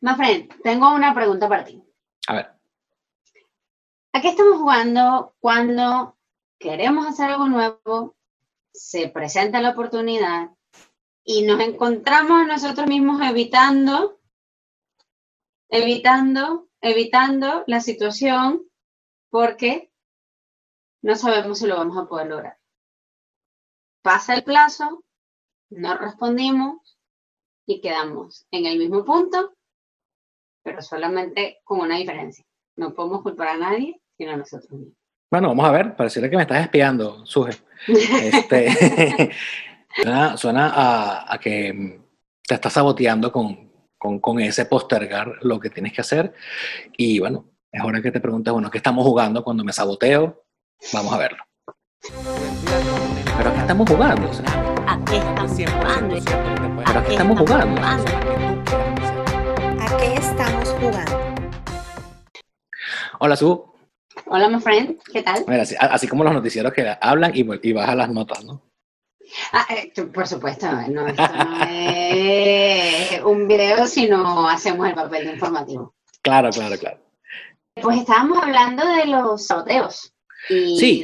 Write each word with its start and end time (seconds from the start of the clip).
Mafren, 0.00 0.48
tengo 0.62 0.94
una 0.94 1.14
pregunta 1.14 1.48
para 1.48 1.64
ti. 1.64 1.82
A 2.28 2.34
ver. 2.34 2.52
¿A 4.12 4.20
qué 4.20 4.28
estamos 4.28 4.58
jugando 4.58 5.34
cuando 5.40 6.16
queremos 6.58 7.06
hacer 7.06 7.30
algo 7.30 7.48
nuevo, 7.48 8.16
se 8.72 9.08
presenta 9.08 9.60
la 9.60 9.70
oportunidad 9.70 10.50
y 11.24 11.42
nos 11.42 11.60
encontramos 11.60 12.46
nosotros 12.46 12.86
mismos 12.86 13.20
evitando, 13.22 14.20
evitando, 15.68 16.68
evitando 16.80 17.64
la 17.66 17.80
situación 17.80 18.62
porque 19.30 19.92
no 21.02 21.16
sabemos 21.16 21.58
si 21.58 21.66
lo 21.66 21.76
vamos 21.76 21.98
a 21.98 22.08
poder 22.08 22.28
lograr? 22.28 22.58
Pasa 24.02 24.34
el 24.34 24.44
plazo, 24.44 25.04
no 25.70 25.96
respondimos 25.98 26.98
y 27.66 27.80
quedamos 27.80 28.46
en 28.50 28.66
el 28.66 28.78
mismo 28.78 29.04
punto, 29.04 29.57
pero 30.68 30.82
solamente 30.82 31.60
con 31.64 31.80
una 31.80 31.96
diferencia. 31.96 32.44
No 32.76 32.94
podemos 32.94 33.22
culpar 33.22 33.48
a 33.48 33.56
nadie, 33.56 33.98
sino 34.18 34.32
a 34.32 34.36
nosotros 34.36 34.70
mismos. 34.70 34.94
Bueno, 35.30 35.48
vamos 35.48 35.64
a 35.64 35.72
ver, 35.72 35.96
pareciera 35.96 36.28
que 36.28 36.36
me 36.36 36.42
estás 36.42 36.62
espiando, 36.62 37.24
Suje. 37.24 37.52
Este, 37.86 39.30
suena, 40.36 40.72
a, 41.32 41.38
que 41.38 42.00
te 42.46 42.54
estás 42.54 42.74
saboteando 42.74 43.32
con, 43.32 43.70
con, 43.96 44.40
ese 44.40 44.66
postergar 44.66 45.38
lo 45.40 45.58
que 45.58 45.70
tienes 45.70 45.94
que 45.94 46.02
hacer. 46.02 46.34
Y 46.98 47.18
bueno, 47.18 47.46
es 47.72 47.82
hora 47.82 48.02
que 48.02 48.12
te 48.12 48.20
preguntes, 48.20 48.52
bueno, 48.52 48.70
¿qué 48.70 48.78
estamos 48.78 49.04
jugando 49.04 49.42
cuando 49.42 49.64
me 49.64 49.72
saboteo? 49.72 50.44
Vamos 50.92 51.12
a 51.12 51.18
verlo. 51.18 51.44
¿Pero 53.38 53.54
qué 53.54 53.60
estamos 53.60 53.88
jugando? 53.88 54.30
¿A 54.86 55.04
qué 55.06 55.16
estamos 55.16 55.56
jugando? 55.56 56.16
¿Pero 56.84 56.98
a 56.98 57.04
qué 57.04 57.12
estamos 57.12 57.38
jugando? 57.38 58.47
Hola, 63.20 63.34
Su. 63.36 63.64
Hola, 64.26 64.48
my 64.48 64.60
friend, 64.60 64.98
¿qué 65.12 65.22
tal? 65.22 65.44
así, 65.48 66.06
como 66.06 66.22
los 66.22 66.32
noticieros 66.32 66.72
que 66.72 66.96
hablan 67.00 67.32
y, 67.34 67.44
y 67.62 67.72
bajan 67.72 67.98
las 67.98 68.10
notas, 68.10 68.44
¿no? 68.44 68.62
Ah, 69.52 69.66
eh, 69.70 69.92
por 70.14 70.26
supuesto, 70.26 70.70
no, 70.70 71.06
esto 71.08 71.22
no 71.22 71.64
es 71.68 73.22
un 73.22 73.48
video, 73.48 73.86
sino 73.86 74.48
hacemos 74.48 74.88
el 74.88 74.94
papel 74.94 75.26
de 75.26 75.32
informativo. 75.34 75.94
Claro, 76.22 76.50
claro, 76.50 76.76
claro. 76.78 77.00
Pues 77.74 77.98
estábamos 77.98 78.38
hablando 78.42 78.86
de 78.86 79.06
los 79.06 79.46
sorteos 79.46 80.14
y 80.48 81.02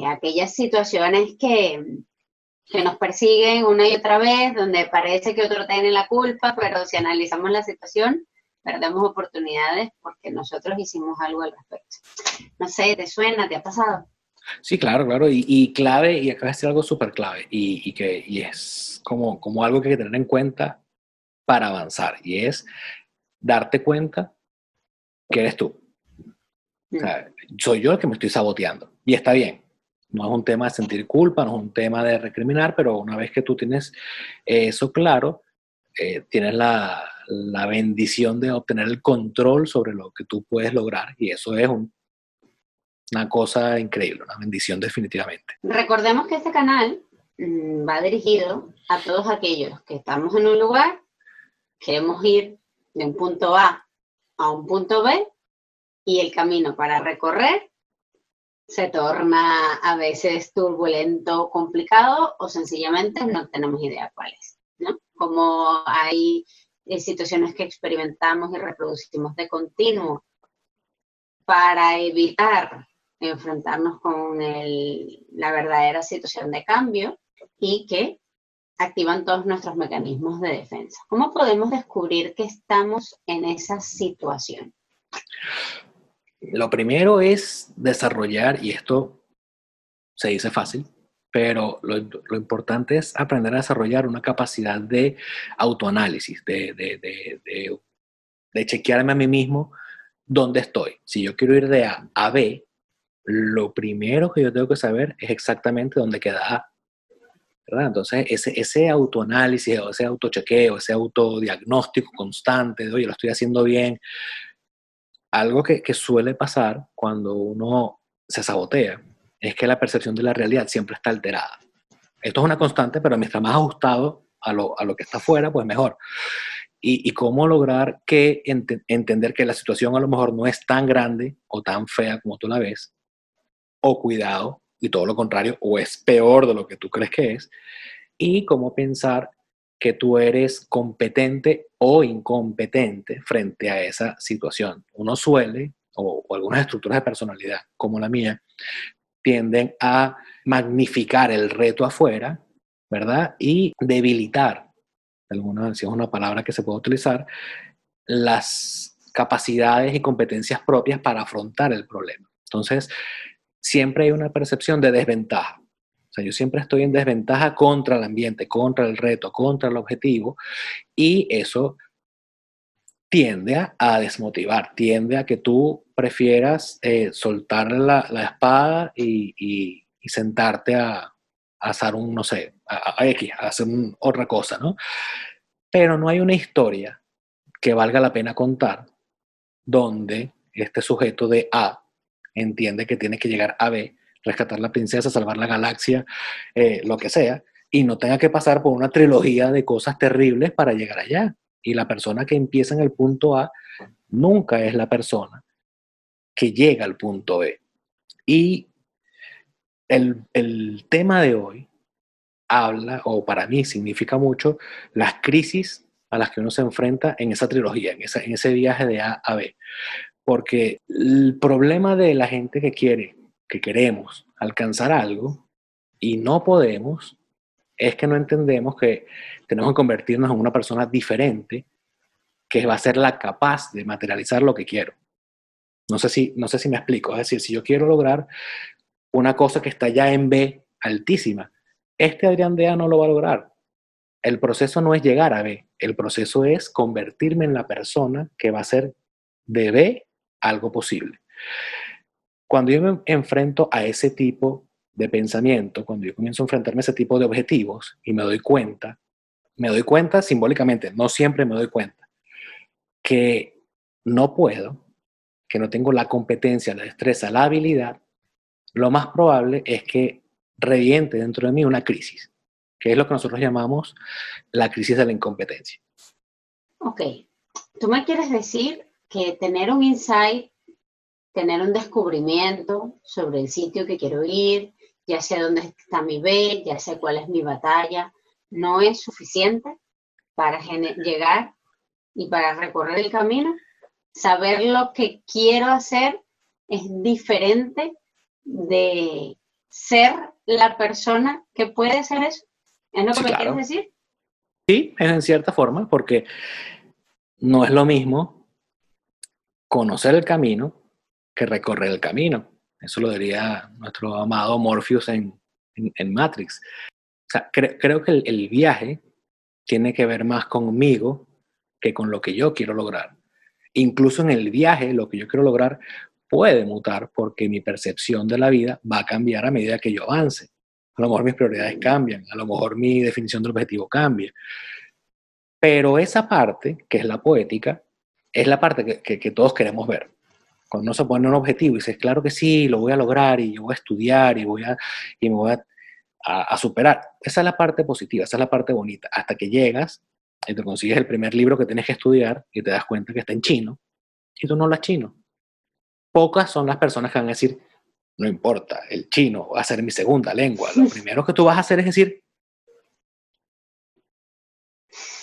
de 0.00 0.06
aquellas 0.08 0.54
situaciones 0.54 1.36
que, 1.38 1.84
que 2.66 2.82
nos 2.82 2.96
persiguen 2.96 3.64
una 3.64 3.88
y 3.88 3.94
otra 3.94 4.18
vez, 4.18 4.54
donde 4.54 4.86
parece 4.86 5.34
que 5.34 5.44
otro 5.44 5.66
tiene 5.66 5.90
la 5.92 6.08
culpa, 6.08 6.56
pero 6.58 6.84
si 6.84 6.96
analizamos 6.96 7.50
la 7.50 7.62
situación, 7.62 8.26
perdemos 8.62 9.10
oportunidades 9.10 9.90
porque 10.00 10.30
nosotros 10.30 10.78
hicimos 10.78 11.18
algo 11.20 11.42
al 11.42 11.52
respecto. 11.52 11.96
No 12.58 12.68
sé, 12.68 12.96
¿te 12.96 13.06
suena? 13.06 13.48
¿Te 13.48 13.56
ha 13.56 13.62
pasado? 13.62 14.06
Sí, 14.60 14.78
claro, 14.78 15.06
claro. 15.06 15.28
Y, 15.28 15.72
clave, 15.72 16.18
y 16.18 16.30
acá 16.30 16.50
de 16.50 16.66
algo 16.66 16.82
súper 16.82 17.12
clave, 17.12 17.46
y, 17.50 17.92
que 17.92 18.24
y 18.26 18.40
es 18.40 19.00
como, 19.04 19.40
como 19.40 19.64
algo 19.64 19.80
que 19.80 19.88
hay 19.88 19.94
que 19.94 20.02
tener 20.02 20.14
en 20.14 20.24
cuenta 20.24 20.80
para 21.44 21.68
avanzar, 21.68 22.16
y 22.22 22.44
es 22.44 22.64
darte 23.40 23.82
cuenta 23.82 24.32
que 25.30 25.40
eres 25.40 25.56
tú. 25.56 25.80
O 26.94 26.98
sea, 26.98 27.30
soy 27.58 27.80
yo 27.80 27.92
el 27.92 27.98
que 27.98 28.06
me 28.06 28.14
estoy 28.14 28.28
saboteando, 28.28 28.92
y 29.04 29.14
está 29.14 29.32
bien. 29.32 29.62
No 30.10 30.24
es 30.24 30.30
un 30.30 30.44
tema 30.44 30.66
de 30.66 30.72
sentir 30.72 31.06
culpa, 31.06 31.44
no 31.44 31.56
es 31.56 31.62
un 31.62 31.72
tema 31.72 32.04
de 32.04 32.18
recriminar, 32.18 32.76
pero 32.76 32.98
una 32.98 33.16
vez 33.16 33.30
que 33.30 33.40
tú 33.40 33.56
tienes 33.56 33.92
eso 34.44 34.92
claro, 34.92 35.42
eh, 35.98 36.26
tienes 36.28 36.54
la, 36.54 37.11
la 37.28 37.66
bendición 37.66 38.40
de 38.40 38.50
obtener 38.50 38.88
el 38.88 39.02
control 39.02 39.66
sobre 39.66 39.92
lo 39.92 40.10
que 40.10 40.24
tú 40.24 40.42
puedes 40.44 40.72
lograr 40.74 41.14
y 41.18 41.30
eso 41.30 41.56
es 41.56 41.68
una 41.68 43.28
cosa 43.28 43.78
increíble, 43.78 44.24
una 44.24 44.38
bendición 44.38 44.80
definitivamente. 44.80 45.54
Recordemos 45.62 46.26
que 46.26 46.36
este 46.36 46.50
canal 46.50 47.02
mm, 47.38 47.88
va 47.88 48.00
dirigido 48.00 48.72
a 48.88 48.98
todos 49.00 49.28
aquellos 49.28 49.80
que 49.82 49.96
estamos 49.96 50.34
en 50.36 50.46
un 50.46 50.58
lugar, 50.58 51.02
queremos 51.78 52.24
ir 52.24 52.58
de 52.94 53.04
un 53.04 53.16
punto 53.16 53.56
A 53.56 53.86
a 54.38 54.50
un 54.50 54.66
punto 54.66 55.02
B 55.02 55.26
y 56.04 56.20
el 56.20 56.32
camino 56.32 56.74
para 56.74 57.00
recorrer 57.00 57.70
se 58.66 58.88
torna 58.88 59.74
a 59.82 59.96
veces 59.96 60.52
turbulento, 60.52 61.50
complicado 61.50 62.34
o 62.38 62.48
sencillamente 62.48 63.26
no 63.26 63.48
tenemos 63.48 63.82
idea 63.82 64.10
cuál 64.14 64.32
es, 64.32 64.58
¿no? 64.78 64.98
Como 65.14 65.82
hay 65.84 66.44
situaciones 66.98 67.54
que 67.54 67.62
experimentamos 67.62 68.54
y 68.54 68.58
reproducimos 68.58 69.34
de 69.36 69.48
continuo 69.48 70.24
para 71.44 71.98
evitar 71.98 72.86
enfrentarnos 73.20 74.00
con 74.00 74.38
la 74.38 75.52
verdadera 75.52 76.02
situación 76.02 76.50
de 76.50 76.64
cambio 76.64 77.18
y 77.58 77.86
que 77.86 78.18
activan 78.78 79.24
todos 79.24 79.46
nuestros 79.46 79.76
mecanismos 79.76 80.40
de 80.40 80.48
defensa. 80.48 81.00
¿Cómo 81.08 81.32
podemos 81.32 81.70
descubrir 81.70 82.34
que 82.34 82.44
estamos 82.44 83.20
en 83.26 83.44
esa 83.44 83.80
situación? 83.80 84.74
Lo 86.40 86.68
primero 86.68 87.20
es 87.20 87.72
desarrollar, 87.76 88.64
y 88.64 88.70
esto 88.70 89.22
se 90.14 90.28
dice 90.28 90.50
fácil, 90.50 90.84
pero 91.32 91.80
lo, 91.82 91.96
importante 92.36 92.98
es 92.98 93.14
aprender 93.16 93.54
a 93.54 93.56
desarrollar 93.56 94.06
una 94.06 94.20
capacidad 94.20 94.78
de 94.78 95.16
autoanálisis, 95.56 96.44
de, 96.44 96.74
de, 96.74 97.40
de, 98.52 98.66
chequearme 98.66 99.12
a 99.12 99.16
mí 99.16 99.26
mismo 99.26 99.72
dónde 100.26 100.60
estoy. 100.60 100.96
Si 101.04 101.22
yo 101.22 101.34
quiero 101.34 101.56
ir 101.56 101.68
de 101.68 101.86
A 101.86 102.10
a 102.14 102.30
B, 102.30 102.66
lo 103.24 103.72
primero 103.72 104.30
que 104.30 104.42
yo 104.42 104.52
tengo 104.52 104.68
que 104.68 104.76
saber 104.76 105.16
es 105.18 105.30
exactamente 105.30 105.98
dónde 105.98 106.20
queda 106.20 106.54
A. 106.54 106.72
¿verdad? 107.66 107.86
Entonces, 107.86 108.26
ese, 108.28 108.60
ese 108.60 108.90
autoanálisis, 108.90 109.80
ese 109.88 110.04
autochequeo, 110.04 110.76
ese 110.76 110.92
autodiagnóstico 110.92 112.10
constante 112.14 112.86
de, 112.86 112.92
oye, 112.92 113.06
lo 113.06 113.12
estoy 113.12 113.30
haciendo 113.30 113.64
bien, 113.64 113.98
algo 115.30 115.62
que 115.62 115.94
suele 115.94 116.34
pasar 116.34 116.88
cuando 116.94 117.32
uno 117.32 118.00
se 118.28 118.42
sabotea 118.42 119.02
es 119.42 119.56
que 119.56 119.66
la 119.66 119.78
percepción 119.78 120.14
de 120.14 120.22
la 120.22 120.32
realidad 120.32 120.68
siempre 120.68 120.94
está 120.94 121.10
alterada. 121.10 121.58
Esto 122.22 122.40
es 122.40 122.44
una 122.44 122.56
constante, 122.56 123.00
pero 123.00 123.18
mientras 123.18 123.42
más 123.42 123.56
ajustado 123.56 124.28
a 124.40 124.52
lo, 124.52 124.78
a 124.78 124.84
lo 124.84 124.94
que 124.94 125.02
está 125.02 125.18
afuera, 125.18 125.52
pues 125.52 125.66
mejor. 125.66 125.98
Y, 126.80 127.08
y 127.08 127.12
cómo 127.12 127.48
lograr 127.48 128.02
que 128.06 128.42
entender 128.44 129.34
que 129.34 129.44
la 129.44 129.52
situación 129.52 129.96
a 129.96 130.00
lo 130.00 130.06
mejor 130.06 130.32
no 130.32 130.46
es 130.46 130.64
tan 130.64 130.86
grande 130.86 131.36
o 131.48 131.60
tan 131.60 131.88
fea 131.88 132.20
como 132.20 132.38
tú 132.38 132.46
la 132.46 132.60
ves, 132.60 132.94
o 133.80 134.00
cuidado, 134.00 134.62
y 134.80 134.88
todo 134.88 135.06
lo 135.06 135.16
contrario, 135.16 135.58
o 135.60 135.76
es 135.76 135.96
peor 135.98 136.46
de 136.46 136.54
lo 136.54 136.66
que 136.66 136.76
tú 136.76 136.88
crees 136.88 137.10
que 137.10 137.32
es, 137.32 137.50
y 138.16 138.44
cómo 138.44 138.74
pensar 138.74 139.30
que 139.78 139.92
tú 139.92 140.18
eres 140.18 140.64
competente 140.68 141.66
o 141.78 142.04
incompetente 142.04 143.20
frente 143.22 143.70
a 143.70 143.82
esa 143.82 144.16
situación. 144.20 144.84
Uno 144.92 145.16
suele, 145.16 145.72
o, 145.96 146.24
o 146.28 146.34
algunas 146.36 146.60
estructuras 146.60 146.98
de 146.98 147.02
personalidad 147.02 147.60
como 147.76 147.98
la 147.98 148.08
mía, 148.08 148.40
tienden 149.22 149.74
a 149.80 150.16
magnificar 150.44 151.30
el 151.30 151.50
reto 151.50 151.84
afuera, 151.84 152.40
¿verdad? 152.90 153.36
Y 153.38 153.72
debilitar, 153.80 154.68
alguna, 155.30 155.74
si 155.74 155.86
es 155.86 155.92
una 155.92 156.10
palabra 156.10 156.42
que 156.42 156.52
se 156.52 156.62
puede 156.62 156.78
utilizar, 156.78 157.26
las 158.06 158.96
capacidades 159.12 159.94
y 159.94 160.00
competencias 160.00 160.60
propias 160.66 161.00
para 161.00 161.22
afrontar 161.22 161.72
el 161.72 161.86
problema. 161.86 162.28
Entonces, 162.46 162.88
siempre 163.60 164.04
hay 164.04 164.10
una 164.10 164.32
percepción 164.32 164.80
de 164.80 164.92
desventaja. 164.92 165.60
O 165.60 166.14
sea, 166.14 166.24
yo 166.24 166.32
siempre 166.32 166.60
estoy 166.60 166.82
en 166.82 166.92
desventaja 166.92 167.54
contra 167.54 167.96
el 167.96 168.04
ambiente, 168.04 168.46
contra 168.46 168.86
el 168.86 168.96
reto, 168.96 169.32
contra 169.32 169.70
el 169.70 169.76
objetivo, 169.78 170.36
y 170.94 171.26
eso 171.30 171.78
tiende 173.08 173.70
a, 173.78 174.00
desmotivar, 174.00 174.74
tiende 174.74 175.16
a 175.16 175.26
que 175.26 175.36
tú 175.36 175.84
prefieras 176.02 176.80
eh, 176.82 177.10
soltar 177.12 177.70
la, 177.70 178.00
espada 178.24 178.92
y, 178.96 179.84
sentarte 180.04 180.74
a, 180.74 181.12
hacer 181.60 181.94
un, 181.94 182.12
no 182.12 182.24
sé, 182.24 182.54
a, 182.68 182.96
a 182.98 183.46
hacer 183.46 183.68
otra 184.00 184.26
cosa, 184.26 184.58
¿no? 184.58 184.74
Pero 185.70 185.96
no 185.96 186.08
hay 186.08 186.18
una 186.18 186.34
historia 186.34 187.00
que 187.60 187.72
valga 187.72 188.00
la 188.00 188.12
pena 188.12 188.34
contar 188.34 188.86
donde 189.64 190.32
este 190.52 190.82
sujeto 190.82 191.28
de 191.28 191.48
A 191.52 191.84
entiende 192.34 192.84
que 192.84 192.96
tiene 192.96 193.16
que 193.16 193.28
llegar 193.28 193.54
a 193.60 193.70
B, 193.70 193.94
rescatar 194.24 194.58
la 194.58 194.72
princesa, 194.72 195.08
salvar 195.08 195.36
la 195.36 195.46
galaxia, 195.46 196.04
eh, 196.52 196.80
lo 196.84 196.96
que 196.96 197.10
sea, 197.10 197.44
y 197.70 197.84
no 197.84 197.96
tenga 197.96 198.18
que 198.18 198.28
pasar 198.28 198.60
por 198.60 198.72
una 198.72 198.88
trilogía 198.88 199.52
de 199.52 199.64
cosas 199.64 199.98
terribles 199.98 200.50
para 200.50 200.72
llegar 200.72 200.98
allá. 200.98 201.36
Y 201.62 201.74
la 201.74 201.86
persona 201.86 202.26
que 202.26 202.34
empieza 202.34 202.74
en 202.74 202.80
el 202.80 202.90
punto 202.90 203.36
A 203.36 203.52
nunca 204.08 204.64
es 204.64 204.74
la 204.74 204.88
persona 204.88 205.44
que 206.34 206.52
llega 206.52 206.84
al 206.84 206.96
punto 206.96 207.38
B. 207.38 207.60
Y 208.26 208.68
el, 209.88 210.24
el 210.32 210.86
tema 210.88 211.22
de 211.22 211.34
hoy 211.34 211.68
habla, 212.48 213.00
o 213.04 213.24
para 213.24 213.46
mí 213.46 213.64
significa 213.64 214.18
mucho, 214.18 214.58
las 214.94 215.14
crisis 215.22 215.86
a 216.10 216.18
las 216.18 216.30
que 216.30 216.40
uno 216.40 216.50
se 216.50 216.60
enfrenta 216.60 217.16
en 217.18 217.32
esa 217.32 217.48
trilogía, 217.48 217.92
en, 217.92 218.02
en 218.02 218.32
ese 218.32 218.52
viaje 218.52 218.86
de 218.86 219.00
A 219.00 219.12
a 219.24 219.34
B. 219.34 219.56
Porque 220.24 220.78
el 220.88 221.38
problema 221.40 221.96
de 221.96 222.14
la 222.14 222.26
gente 222.26 222.60
que 222.60 222.72
quiere, 222.72 223.16
que 223.48 223.60
queremos 223.60 224.26
alcanzar 224.36 224.92
algo 224.92 225.48
y 225.98 226.18
no 226.18 226.44
podemos, 226.44 227.16
es 227.76 227.96
que 227.96 228.06
no 228.06 228.16
entendemos 228.16 228.76
que 228.76 229.06
tenemos 229.48 229.72
que 229.72 229.76
convertirnos 229.76 230.30
en 230.30 230.38
una 230.38 230.52
persona 230.52 230.86
diferente 230.86 231.64
que 232.48 232.66
va 232.66 232.74
a 232.74 232.78
ser 232.78 232.98
la 232.98 233.18
capaz 233.18 233.72
de 233.72 233.84
materializar 233.84 234.42
lo 234.42 234.54
que 234.54 234.66
quiero. 234.66 234.92
No 235.92 235.98
sé 235.98 236.08
si, 236.08 236.32
no 236.36 236.48
sé 236.48 236.58
si 236.58 236.70
me 236.70 236.76
explico. 236.76 237.12
Es 237.12 237.18
decir, 237.18 237.40
si 237.40 237.52
yo 237.52 237.62
quiero 237.62 237.86
lograr 237.86 238.26
una 239.12 239.36
cosa 239.36 239.60
que 239.60 239.68
está 239.68 239.88
ya 239.90 240.10
en 240.10 240.30
B 240.30 240.64
altísima, 240.80 241.52
este 241.98 242.26
Adrián 242.26 242.56
de 242.56 242.74
no 242.74 242.88
lo 242.88 242.98
va 242.98 243.04
a 243.04 243.08
lograr. 243.08 243.52
El 244.22 244.38
proceso 244.38 244.80
no 244.80 244.94
es 244.94 245.02
llegar 245.02 245.34
a 245.34 245.42
B, 245.42 245.68
el 245.78 245.94
proceso 245.94 246.46
es 246.46 246.70
convertirme 246.70 247.44
en 247.44 247.52
la 247.52 247.66
persona 247.66 248.30
que 248.38 248.50
va 248.50 248.60
a 248.60 248.64
ser 248.64 248.94
de 249.44 249.70
B 249.70 250.06
algo 250.40 250.72
posible. 250.72 251.20
Cuando 252.48 252.72
yo 252.72 252.80
me 252.80 253.00
enfrento 253.04 253.68
a 253.70 253.84
ese 253.84 254.10
tipo 254.10 254.66
de 254.94 255.08
pensamiento, 255.08 255.84
cuando 255.84 256.06
yo 256.06 256.14
comienzo 256.14 256.42
a 256.42 256.44
enfrentarme 256.44 256.78
a 256.78 256.80
ese 256.80 256.92
tipo 256.92 257.18
de 257.18 257.26
objetivos 257.26 257.98
y 258.02 258.12
me 258.12 258.22
doy 258.22 258.38
cuenta, 258.38 258.98
me 259.56 259.68
doy 259.68 259.82
cuenta 259.82 260.22
simbólicamente, 260.22 260.90
no 260.92 261.08
siempre 261.08 261.44
me 261.44 261.54
doy 261.54 261.68
cuenta, 261.68 262.08
que 263.02 263.62
no 264.04 264.34
puedo, 264.34 264.81
que 265.52 265.58
no 265.58 265.68
tengo 265.68 265.92
la 265.92 266.08
competencia, 266.08 266.74
la 266.74 266.84
destreza, 266.84 267.30
la 267.30 267.44
habilidad, 267.44 268.00
lo 268.72 268.90
más 268.90 269.08
probable 269.08 269.62
es 269.66 269.82
que 269.82 270.22
reviente 270.56 271.18
dentro 271.18 271.46
de 271.46 271.52
mí 271.52 271.62
una 271.62 271.84
crisis, 271.84 272.32
que 272.80 272.92
es 272.92 272.96
lo 272.96 273.06
que 273.06 273.12
nosotros 273.12 273.38
llamamos 273.38 273.94
la 274.50 274.70
crisis 274.70 274.96
de 274.96 275.04
la 275.04 275.12
incompetencia. 275.12 275.78
Ok, 276.78 277.02
tú 277.78 277.88
me 277.88 278.02
quieres 278.06 278.30
decir 278.30 278.88
que 279.10 279.32
tener 279.32 279.70
un 279.70 279.82
insight, 279.82 280.50
tener 281.34 281.60
un 281.60 281.74
descubrimiento 281.74 282.98
sobre 283.02 283.40
el 283.40 283.48
sitio 283.50 283.84
que 283.84 283.98
quiero 283.98 284.24
ir, 284.24 284.72
ya 285.06 285.20
sé 285.20 285.38
dónde 285.38 285.60
está 285.60 286.00
mi 286.00 286.18
B, 286.18 286.62
ya 286.64 286.78
sé 286.78 286.98
cuál 286.98 287.18
es 287.18 287.28
mi 287.28 287.42
batalla, 287.42 288.10
no 288.48 288.80
es 288.80 289.02
suficiente 289.02 289.76
para 290.34 290.60
llegar 290.62 291.52
y 292.14 292.28
para 292.28 292.54
recorrer 292.54 293.00
el 293.00 293.10
camino. 293.10 293.54
Saber 294.14 294.64
lo 294.64 294.92
que 294.92 295.22
quiero 295.26 295.66
hacer 295.66 296.20
es 296.68 296.82
diferente 297.02 297.92
de 298.44 299.36
ser 299.68 300.14
la 300.46 300.76
persona 300.76 301.44
que 301.54 301.66
puede 301.66 301.98
hacer 301.98 302.22
eso. 302.24 302.44
¿Es 302.92 303.04
lo 303.04 303.12
que 303.12 303.22
me 303.22 303.36
quieres 303.36 303.56
decir? 303.56 303.92
Sí, 304.68 304.94
es 304.98 305.10
en 305.10 305.22
cierta 305.22 305.52
forma, 305.52 305.88
porque 305.88 306.24
no 307.38 307.64
es 307.64 307.70
lo 307.70 307.84
mismo 307.84 308.46
conocer 309.66 310.14
el 310.14 310.24
camino 310.24 310.74
que 311.34 311.46
recorrer 311.46 311.90
el 311.90 312.00
camino. 312.00 312.50
Eso 312.80 313.00
lo 313.00 313.10
diría 313.10 313.70
nuestro 313.78 314.14
amado 314.16 314.58
Morpheus 314.58 315.08
en, 315.08 315.40
Matrix. 316.12 316.60
O 316.90 317.30
sea, 317.30 317.48
creo 317.50 318.02
que 318.02 318.10
el, 318.10 318.48
viaje 318.48 319.00
tiene 319.64 319.94
que 319.94 320.04
ver 320.04 320.24
más 320.24 320.46
conmigo 320.46 321.26
que 321.80 321.94
con 321.94 322.10
lo 322.10 322.20
que 322.20 322.34
yo 322.34 322.52
quiero 322.52 322.74
lograr. 322.74 323.16
Incluso 323.74 324.22
en 324.22 324.30
el 324.30 324.50
viaje, 324.50 324.92
lo 324.92 325.08
que 325.08 325.18
yo 325.18 325.28
quiero 325.28 325.42
lograr 325.42 325.78
puede 326.28 326.64
mutar 326.64 327.10
porque 327.14 327.48
mi 327.48 327.60
percepción 327.60 328.26
de 328.28 328.38
la 328.38 328.50
vida 328.50 328.80
va 328.90 329.00
a 329.00 329.06
cambiar 329.06 329.46
a 329.46 329.50
medida 329.50 329.78
que 329.78 329.92
yo 329.92 330.04
avance. 330.10 330.48
A 330.96 331.02
lo 331.02 331.08
mejor 331.08 331.24
mis 331.24 331.34
prioridades 331.34 331.78
cambian, 331.80 332.24
a 332.30 332.36
lo 332.36 332.46
mejor 332.46 332.76
mi 332.76 333.00
definición 333.00 333.42
del 333.42 333.52
objetivo 333.52 333.88
cambia. 333.88 334.32
Pero 335.58 335.98
esa 335.98 336.28
parte, 336.28 336.84
que 336.88 336.98
es 336.98 337.04
la 337.04 337.22
poética, 337.22 337.82
es 338.32 338.46
la 338.46 338.58
parte 338.58 339.02
que 339.02 339.30
todos 339.30 339.54
queremos 339.54 339.86
ver. 339.86 340.12
Cuando 340.72 340.84
uno 340.84 340.94
se 340.94 341.04
pone 341.04 341.28
un 341.28 341.34
objetivo 341.34 341.74
y 341.74 341.80
dices, 341.80 341.98
claro 341.98 342.22
que 342.22 342.30
sí, 342.30 342.66
lo 342.66 342.78
voy 342.78 342.92
a 342.92 342.96
lograr 342.96 343.38
y 343.40 343.52
yo 343.52 343.64
voy 343.64 343.72
a 343.72 343.74
estudiar 343.74 344.38
y, 344.38 344.46
voy 344.46 344.64
a, 344.64 344.74
y 345.20 345.28
me 345.28 345.36
voy 345.36 345.52
a, 345.52 345.62
a, 346.24 346.56
superar. 346.56 347.02
Esa 347.20 347.42
es 347.42 347.44
la 347.44 347.58
parte 347.58 347.84
positiva, 347.84 348.24
esa 348.24 348.38
es 348.38 348.40
la 348.40 348.48
parte 348.48 348.72
bonita. 348.72 349.06
Hasta 349.12 349.34
que 349.34 349.50
llegas 349.50 350.00
y 350.46 350.54
te 350.54 350.62
consigues 350.62 350.98
el 350.98 351.06
primer 351.06 351.34
libro 351.34 351.56
que 351.56 351.66
tienes 351.66 351.86
que 351.86 351.92
estudiar 351.92 352.44
y 352.52 352.62
te 352.62 352.70
das 352.70 352.84
cuenta 352.84 353.12
que 353.12 353.20
está 353.20 353.32
en 353.32 353.40
chino 353.40 353.78
y 354.40 354.46
tú 354.46 354.56
no 354.56 354.64
hablas 354.64 354.80
chino. 354.80 355.16
Pocas 356.10 356.50
son 356.50 356.66
las 356.66 356.76
personas 356.76 357.12
que 357.12 357.18
van 357.18 357.28
a 357.28 357.30
decir, 357.30 357.58
no 358.18 358.28
importa, 358.28 358.82
el 358.90 359.08
chino 359.08 359.50
va 359.50 359.60
a 359.60 359.64
ser 359.64 359.82
mi 359.82 359.90
segunda 359.90 360.34
lengua. 360.34 360.70
Lo 360.76 360.88
primero 360.92 361.24
que 361.24 361.32
tú 361.32 361.44
vas 361.44 361.56
a 361.56 361.60
hacer 361.60 361.78
es 361.78 361.86
decir, 361.86 362.22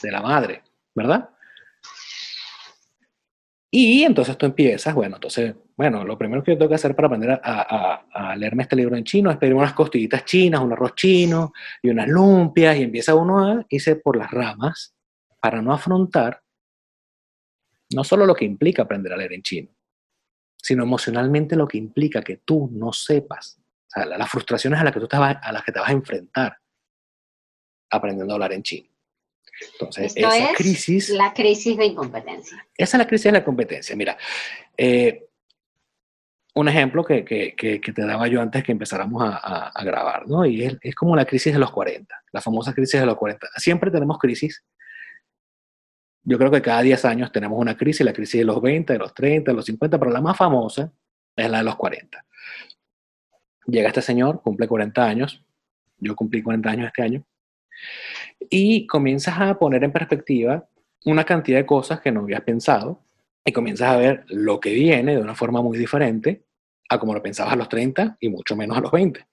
de 0.01 0.11
la 0.11 0.21
madre, 0.21 0.63
¿verdad? 0.95 1.29
Y 3.71 4.03
entonces 4.03 4.35
tú 4.35 4.47
empiezas, 4.47 4.95
bueno, 4.95 5.17
entonces, 5.17 5.53
bueno, 5.77 6.03
lo 6.03 6.17
primero 6.17 6.43
que 6.43 6.53
yo 6.53 6.57
tengo 6.57 6.69
que 6.69 6.75
hacer 6.75 6.95
para 6.95 7.07
aprender 7.07 7.39
a, 7.43 8.35
leerme 8.35 8.63
este 8.63 8.75
libro 8.75 8.95
en 8.95 9.03
chino 9.03 9.29
es 9.29 9.37
pedir 9.37 9.53
unas 9.53 9.73
costillitas 9.73 10.25
chinas, 10.25 10.61
un 10.61 10.71
arroz 10.71 10.95
chino 10.95 11.53
y 11.81 11.89
unas 11.89 12.07
lumpias, 12.07 12.77
y 12.77 12.83
empieza 12.83 13.13
uno 13.13 13.47
a 13.47 13.65
irse 13.69 13.95
por 13.97 14.15
las 14.15 14.31
ramas 14.31 14.95
para 15.39 15.61
no 15.61 15.73
afrontar 15.73 16.41
no 17.93 18.03
solo 18.03 18.25
lo 18.25 18.35
que 18.35 18.45
implica 18.45 18.83
aprender 18.83 19.13
a 19.13 19.17
leer 19.17 19.33
en 19.33 19.41
chino, 19.41 19.69
sino 20.55 20.83
emocionalmente 20.83 21.55
lo 21.55 21.67
que 21.67 21.77
implica 21.77 22.21
que 22.21 22.37
tú 22.37 22.69
no 22.71 22.93
sepas, 22.93 23.59
o 23.59 23.89
sea, 23.89 24.05
las 24.05 24.29
frustraciones 24.29 24.79
a 24.79 24.83
las 24.83 24.93
que 24.93 24.99
tú 24.99 25.07
te 25.07 25.17
vas, 25.17 25.37
a 25.41 25.51
las 25.51 25.63
que 25.63 25.71
te 25.71 25.79
vas 25.79 25.89
a 25.89 25.93
enfrentar 25.93 26.57
aprendiendo 27.89 28.33
a 28.33 28.35
hablar 28.35 28.53
en 28.53 28.61
chino. 28.61 28.89
Entonces, 29.73 30.13
esa 30.15 30.53
crisis... 30.55 31.09
La 31.09 31.33
crisis 31.33 31.75
de 31.75 31.85
incompetencia. 31.85 32.67
Esa 32.77 32.97
es 32.97 32.99
la 32.99 33.07
crisis 33.07 33.25
de 33.25 33.31
la 33.31 33.43
competencia. 33.43 33.95
Mira, 33.95 34.17
eh, 34.77 35.27
un 36.53 36.67
ejemplo 36.67 37.03
que, 37.03 37.25
que, 37.25 37.55
que, 37.55 37.93
te 37.93 38.05
daba 38.05 38.27
yo 38.27 38.41
antes 38.41 38.63
que 38.63 38.71
empezáramos 38.71 39.23
a, 39.23 39.69
a, 39.69 39.83
grabar, 39.83 40.27
¿no? 40.27 40.45
Y 40.45 40.63
es, 40.63 40.77
es, 40.81 40.95
como 40.95 41.15
la 41.15 41.25
crisis 41.25 41.53
de 41.53 41.59
los 41.59 41.71
40, 41.71 42.13
la 42.31 42.41
famosa 42.41 42.73
crisis 42.73 42.99
de 42.99 43.05
los 43.05 43.15
40. 43.15 43.47
Siempre 43.57 43.91
tenemos 43.91 44.17
crisis. 44.17 44.63
Yo 46.23 46.37
creo 46.37 46.51
que 46.51 46.61
cada 46.61 46.81
10 46.81 47.05
años 47.05 47.31
tenemos 47.31 47.59
una 47.59 47.77
crisis, 47.77 48.05
la 48.05 48.13
crisis 48.13 48.39
de 48.39 48.45
los 48.45 48.61
20, 48.61 48.93
de 48.93 48.99
los 48.99 49.13
30, 49.13 49.51
de 49.51 49.55
los 49.55 49.65
50, 49.65 49.97
pero 49.97 50.11
la 50.11 50.21
más 50.21 50.37
famosa 50.37 50.91
es 51.35 51.49
la 51.49 51.59
de 51.59 51.63
los 51.63 51.75
40. 51.75 52.25
Llega 53.67 53.87
este 53.87 54.01
señor, 54.01 54.41
cumple 54.41 54.67
40 54.67 55.03
años, 55.03 55.43
yo 55.97 56.15
cumplí 56.15 56.41
40 56.41 56.69
años 56.69 56.87
este 56.87 57.03
año, 57.03 57.23
y 58.49 58.87
comienzas 58.87 59.39
a 59.39 59.57
poner 59.57 59.83
en 59.83 59.91
perspectiva 59.91 60.67
una 61.05 61.23
cantidad 61.23 61.59
de 61.59 61.65
cosas 61.65 62.01
que 62.01 62.11
no 62.11 62.21
habías 62.21 62.41
pensado 62.41 63.03
y 63.45 63.51
comienzas 63.51 63.89
a 63.89 63.97
ver 63.97 64.25
lo 64.27 64.59
que 64.59 64.73
viene 64.73 65.15
de 65.15 65.21
una 65.21 65.35
forma 65.35 65.61
muy 65.61 65.77
diferente 65.77 66.43
a 66.89 66.99
como 66.99 67.13
lo 67.13 67.21
pensabas 67.21 67.53
a 67.53 67.57
los 67.57 67.69
30 67.69 68.17
y 68.19 68.29
mucho 68.29 68.55
menos 68.55 68.77
a 68.77 68.81
los 68.81 68.91
20. 68.91 69.25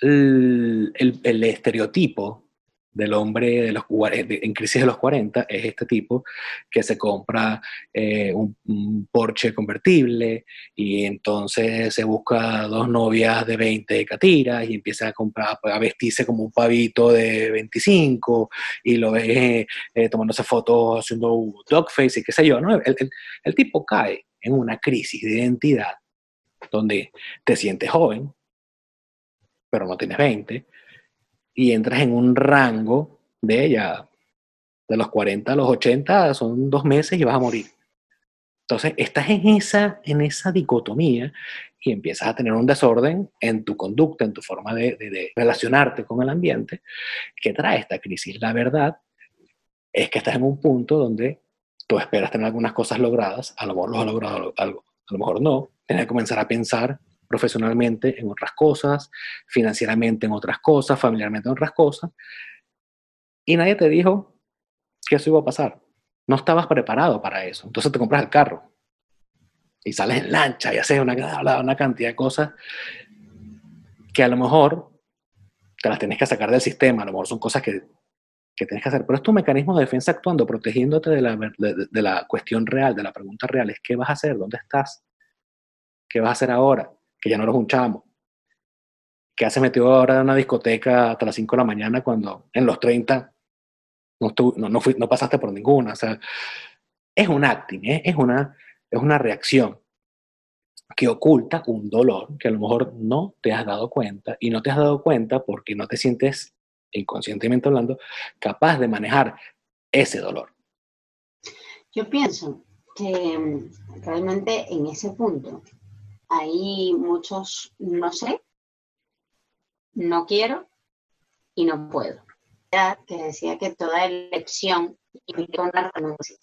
El, 0.00 0.92
el, 0.94 1.20
el 1.22 1.44
estereotipo 1.44 2.44
del 2.92 3.14
hombre 3.14 3.62
de 3.62 3.72
los, 3.72 3.84
en 4.10 4.52
crisis 4.52 4.82
de 4.82 4.86
los 4.86 4.98
40 4.98 5.46
es 5.48 5.64
este 5.64 5.86
tipo 5.86 6.24
que 6.70 6.82
se 6.82 6.98
compra 6.98 7.60
eh, 7.92 8.32
un, 8.34 8.56
Porsche 9.10 9.54
convertible 9.54 10.44
y 10.74 11.04
entonces 11.04 11.94
se 11.94 12.04
busca 12.04 12.62
dos 12.62 12.88
novias 12.88 13.46
de 13.46 13.56
20 13.56 14.04
catiras 14.06 14.68
y 14.68 14.74
empieza 14.74 15.08
a 15.08 15.12
comprar 15.12 15.58
a 15.62 15.78
vestirse 15.78 16.24
como 16.24 16.44
un 16.44 16.52
pavito 16.52 17.10
de 17.10 17.50
25 17.50 18.50
y 18.84 18.96
lo 18.96 19.12
ve 19.12 19.66
eh, 19.94 20.08
tomándose 20.08 20.44
fotos 20.44 21.00
haciendo 21.00 21.52
dogface 21.68 22.20
y 22.20 22.22
qué 22.22 22.32
sé 22.32 22.46
yo, 22.46 22.60
¿no? 22.60 22.74
El, 22.74 23.10
el 23.44 23.54
tipo 23.54 23.84
cae 23.84 24.26
en 24.40 24.52
una 24.54 24.78
crisis 24.78 25.22
de 25.22 25.38
identidad 25.38 25.94
donde 26.70 27.10
te 27.44 27.56
sientes 27.56 27.90
joven, 27.90 28.32
pero 29.70 29.86
no 29.86 29.96
tienes 29.96 30.18
20, 30.18 30.66
y 31.54 31.72
entras 31.72 32.00
en 32.00 32.12
un 32.12 32.34
rango 32.34 33.20
de 33.40 33.64
ella, 33.64 34.08
de 34.88 34.96
los 34.96 35.08
40 35.08 35.52
a 35.52 35.56
los 35.56 35.68
80, 35.68 36.34
son 36.34 36.70
dos 36.70 36.84
meses 36.84 37.18
y 37.18 37.24
vas 37.24 37.34
a 37.34 37.40
morir. 37.40 37.66
Entonces, 38.62 38.94
estás 38.96 39.28
en 39.28 39.48
esa, 39.48 40.00
en 40.04 40.20
esa 40.20 40.52
dicotomía 40.52 41.32
y 41.80 41.92
empiezas 41.92 42.28
a 42.28 42.34
tener 42.34 42.52
un 42.52 42.64
desorden 42.64 43.30
en 43.40 43.64
tu 43.64 43.76
conducta, 43.76 44.24
en 44.24 44.32
tu 44.32 44.40
forma 44.40 44.72
de, 44.74 45.32
relacionarte 45.34 46.04
con 46.04 46.22
el 46.22 46.28
ambiente, 46.28 46.82
que 47.36 47.52
trae 47.52 47.80
esta 47.80 47.98
crisis. 47.98 48.40
La 48.40 48.52
verdad 48.52 48.96
es 49.92 50.08
que 50.08 50.18
estás 50.18 50.36
en 50.36 50.44
un 50.44 50.60
punto 50.60 50.96
donde 50.96 51.40
tú 51.86 51.98
esperas 51.98 52.30
tener 52.30 52.46
algunas 52.46 52.72
cosas 52.72 52.98
logradas, 52.98 53.54
a 53.58 53.66
lo 53.66 53.74
mejor 53.74 53.90
lo 53.90 54.00
has 54.00 54.06
logrado 54.06 54.54
algo, 54.56 54.84
a 55.08 55.12
lo 55.12 55.18
mejor 55.18 55.42
no, 55.42 55.70
tienes 55.84 56.04
que 56.04 56.08
comenzar 56.08 56.38
a 56.38 56.48
pensar 56.48 56.98
profesionalmente 57.32 58.20
en 58.20 58.30
otras 58.30 58.52
cosas, 58.52 59.10
financieramente 59.46 60.26
en 60.26 60.32
otras 60.32 60.58
cosas, 60.58 61.00
familiarmente 61.00 61.48
en 61.48 61.52
otras 61.54 61.72
cosas. 61.72 62.10
Y 63.46 63.56
nadie 63.56 63.74
te 63.74 63.88
dijo 63.88 64.36
que 65.08 65.16
eso 65.16 65.30
iba 65.30 65.40
a 65.40 65.44
pasar. 65.44 65.80
No 66.26 66.36
estabas 66.36 66.66
preparado 66.66 67.22
para 67.22 67.44
eso. 67.46 67.66
Entonces 67.66 67.90
te 67.90 67.98
compras 67.98 68.22
el 68.22 68.28
carro 68.28 68.70
y 69.82 69.92
sales 69.92 70.24
en 70.24 70.30
lancha 70.30 70.74
y 70.74 70.78
haces 70.78 71.00
una, 71.00 71.14
una 71.58 71.76
cantidad 71.76 72.10
de 72.10 72.16
cosas 72.16 72.50
que 74.12 74.22
a 74.22 74.28
lo 74.28 74.36
mejor 74.36 74.92
te 75.82 75.88
las 75.88 75.98
tienes 75.98 76.18
que 76.18 76.26
sacar 76.26 76.50
del 76.50 76.60
sistema. 76.60 77.02
A 77.02 77.06
lo 77.06 77.12
mejor 77.12 77.26
son 77.26 77.38
cosas 77.38 77.62
que 77.62 77.82
que 78.54 78.66
tienes 78.66 78.82
que 78.82 78.88
hacer. 78.88 79.06
Pero 79.06 79.16
es 79.16 79.22
tu 79.22 79.32
mecanismo 79.32 79.74
de 79.76 79.84
defensa 79.84 80.12
actuando, 80.12 80.46
protegiéndote 80.46 81.10
de 81.10 81.20
la, 81.20 81.36
de, 81.36 82.02
la 82.02 82.26
cuestión 82.26 82.66
real, 82.66 82.94
de 82.94 83.02
la 83.02 83.12
pregunta 83.12 83.46
real. 83.46 83.70
Es 83.70 83.80
qué 83.82 83.96
vas 83.96 84.10
a 84.10 84.12
hacer, 84.12 84.36
dónde 84.36 84.58
estás, 84.58 85.04
qué 86.08 86.20
vas 86.20 86.28
a 86.28 86.32
hacer 86.32 86.50
ahora, 86.50 86.92
que 87.22 87.30
ya 87.30 87.38
no 87.38 87.44
eres 87.44 87.54
un 87.54 87.68
chamo. 87.68 88.04
¿Qué 89.34 89.46
haces 89.46 89.62
metido 89.62 89.94
ahora 89.94 90.16
en 90.16 90.22
una 90.22 90.34
discoteca 90.34 91.12
hasta 91.12 91.24
las 91.24 91.36
5 91.36 91.56
de 91.56 91.58
la 91.58 91.64
mañana 91.64 92.02
cuando 92.02 92.48
en 92.52 92.66
los 92.66 92.80
30 92.80 93.32
no, 94.20 94.34
no, 94.56 94.68
no, 94.68 94.80
no 94.98 95.08
pasaste 95.08 95.38
por 95.38 95.52
ninguna? 95.52 95.92
O 95.92 95.96
sea, 95.96 96.18
es 97.14 97.28
un 97.28 97.44
acting, 97.44 97.84
¿eh? 97.84 98.02
es, 98.04 98.16
una, 98.16 98.56
es 98.90 99.00
una 99.00 99.18
reacción 99.18 99.78
que 100.96 101.08
oculta 101.08 101.62
un 101.66 101.88
dolor 101.88 102.36
que 102.38 102.48
a 102.48 102.50
lo 102.50 102.58
mejor 102.58 102.92
no 102.94 103.34
te 103.40 103.52
has 103.52 103.64
dado 103.64 103.88
cuenta 103.88 104.36
y 104.40 104.50
no 104.50 104.60
te 104.60 104.70
has 104.70 104.76
dado 104.76 105.02
cuenta 105.02 105.42
porque 105.42 105.74
no 105.74 105.86
te 105.86 105.96
sientes 105.96 106.54
inconscientemente 106.90 107.68
hablando 107.68 107.98
capaz 108.38 108.78
de 108.78 108.88
manejar 108.88 109.36
ese 109.90 110.18
dolor. 110.18 110.52
Yo 111.94 112.10
pienso 112.10 112.64
que 112.94 113.38
mm, 113.38 114.02
realmente 114.02 114.66
en 114.70 114.86
ese 114.86 115.10
punto 115.12 115.62
hay 116.32 116.94
muchos 116.94 117.74
no 117.78 118.12
sé, 118.12 118.42
no 119.94 120.26
quiero 120.26 120.68
y 121.54 121.64
no 121.64 121.88
puedo. 121.88 122.22
Que 123.06 123.24
decía 123.24 123.58
que 123.58 123.74
toda 123.74 124.06
elección 124.06 124.98
implica 125.26 125.62
una 125.62 125.90
renuncia 125.94 126.38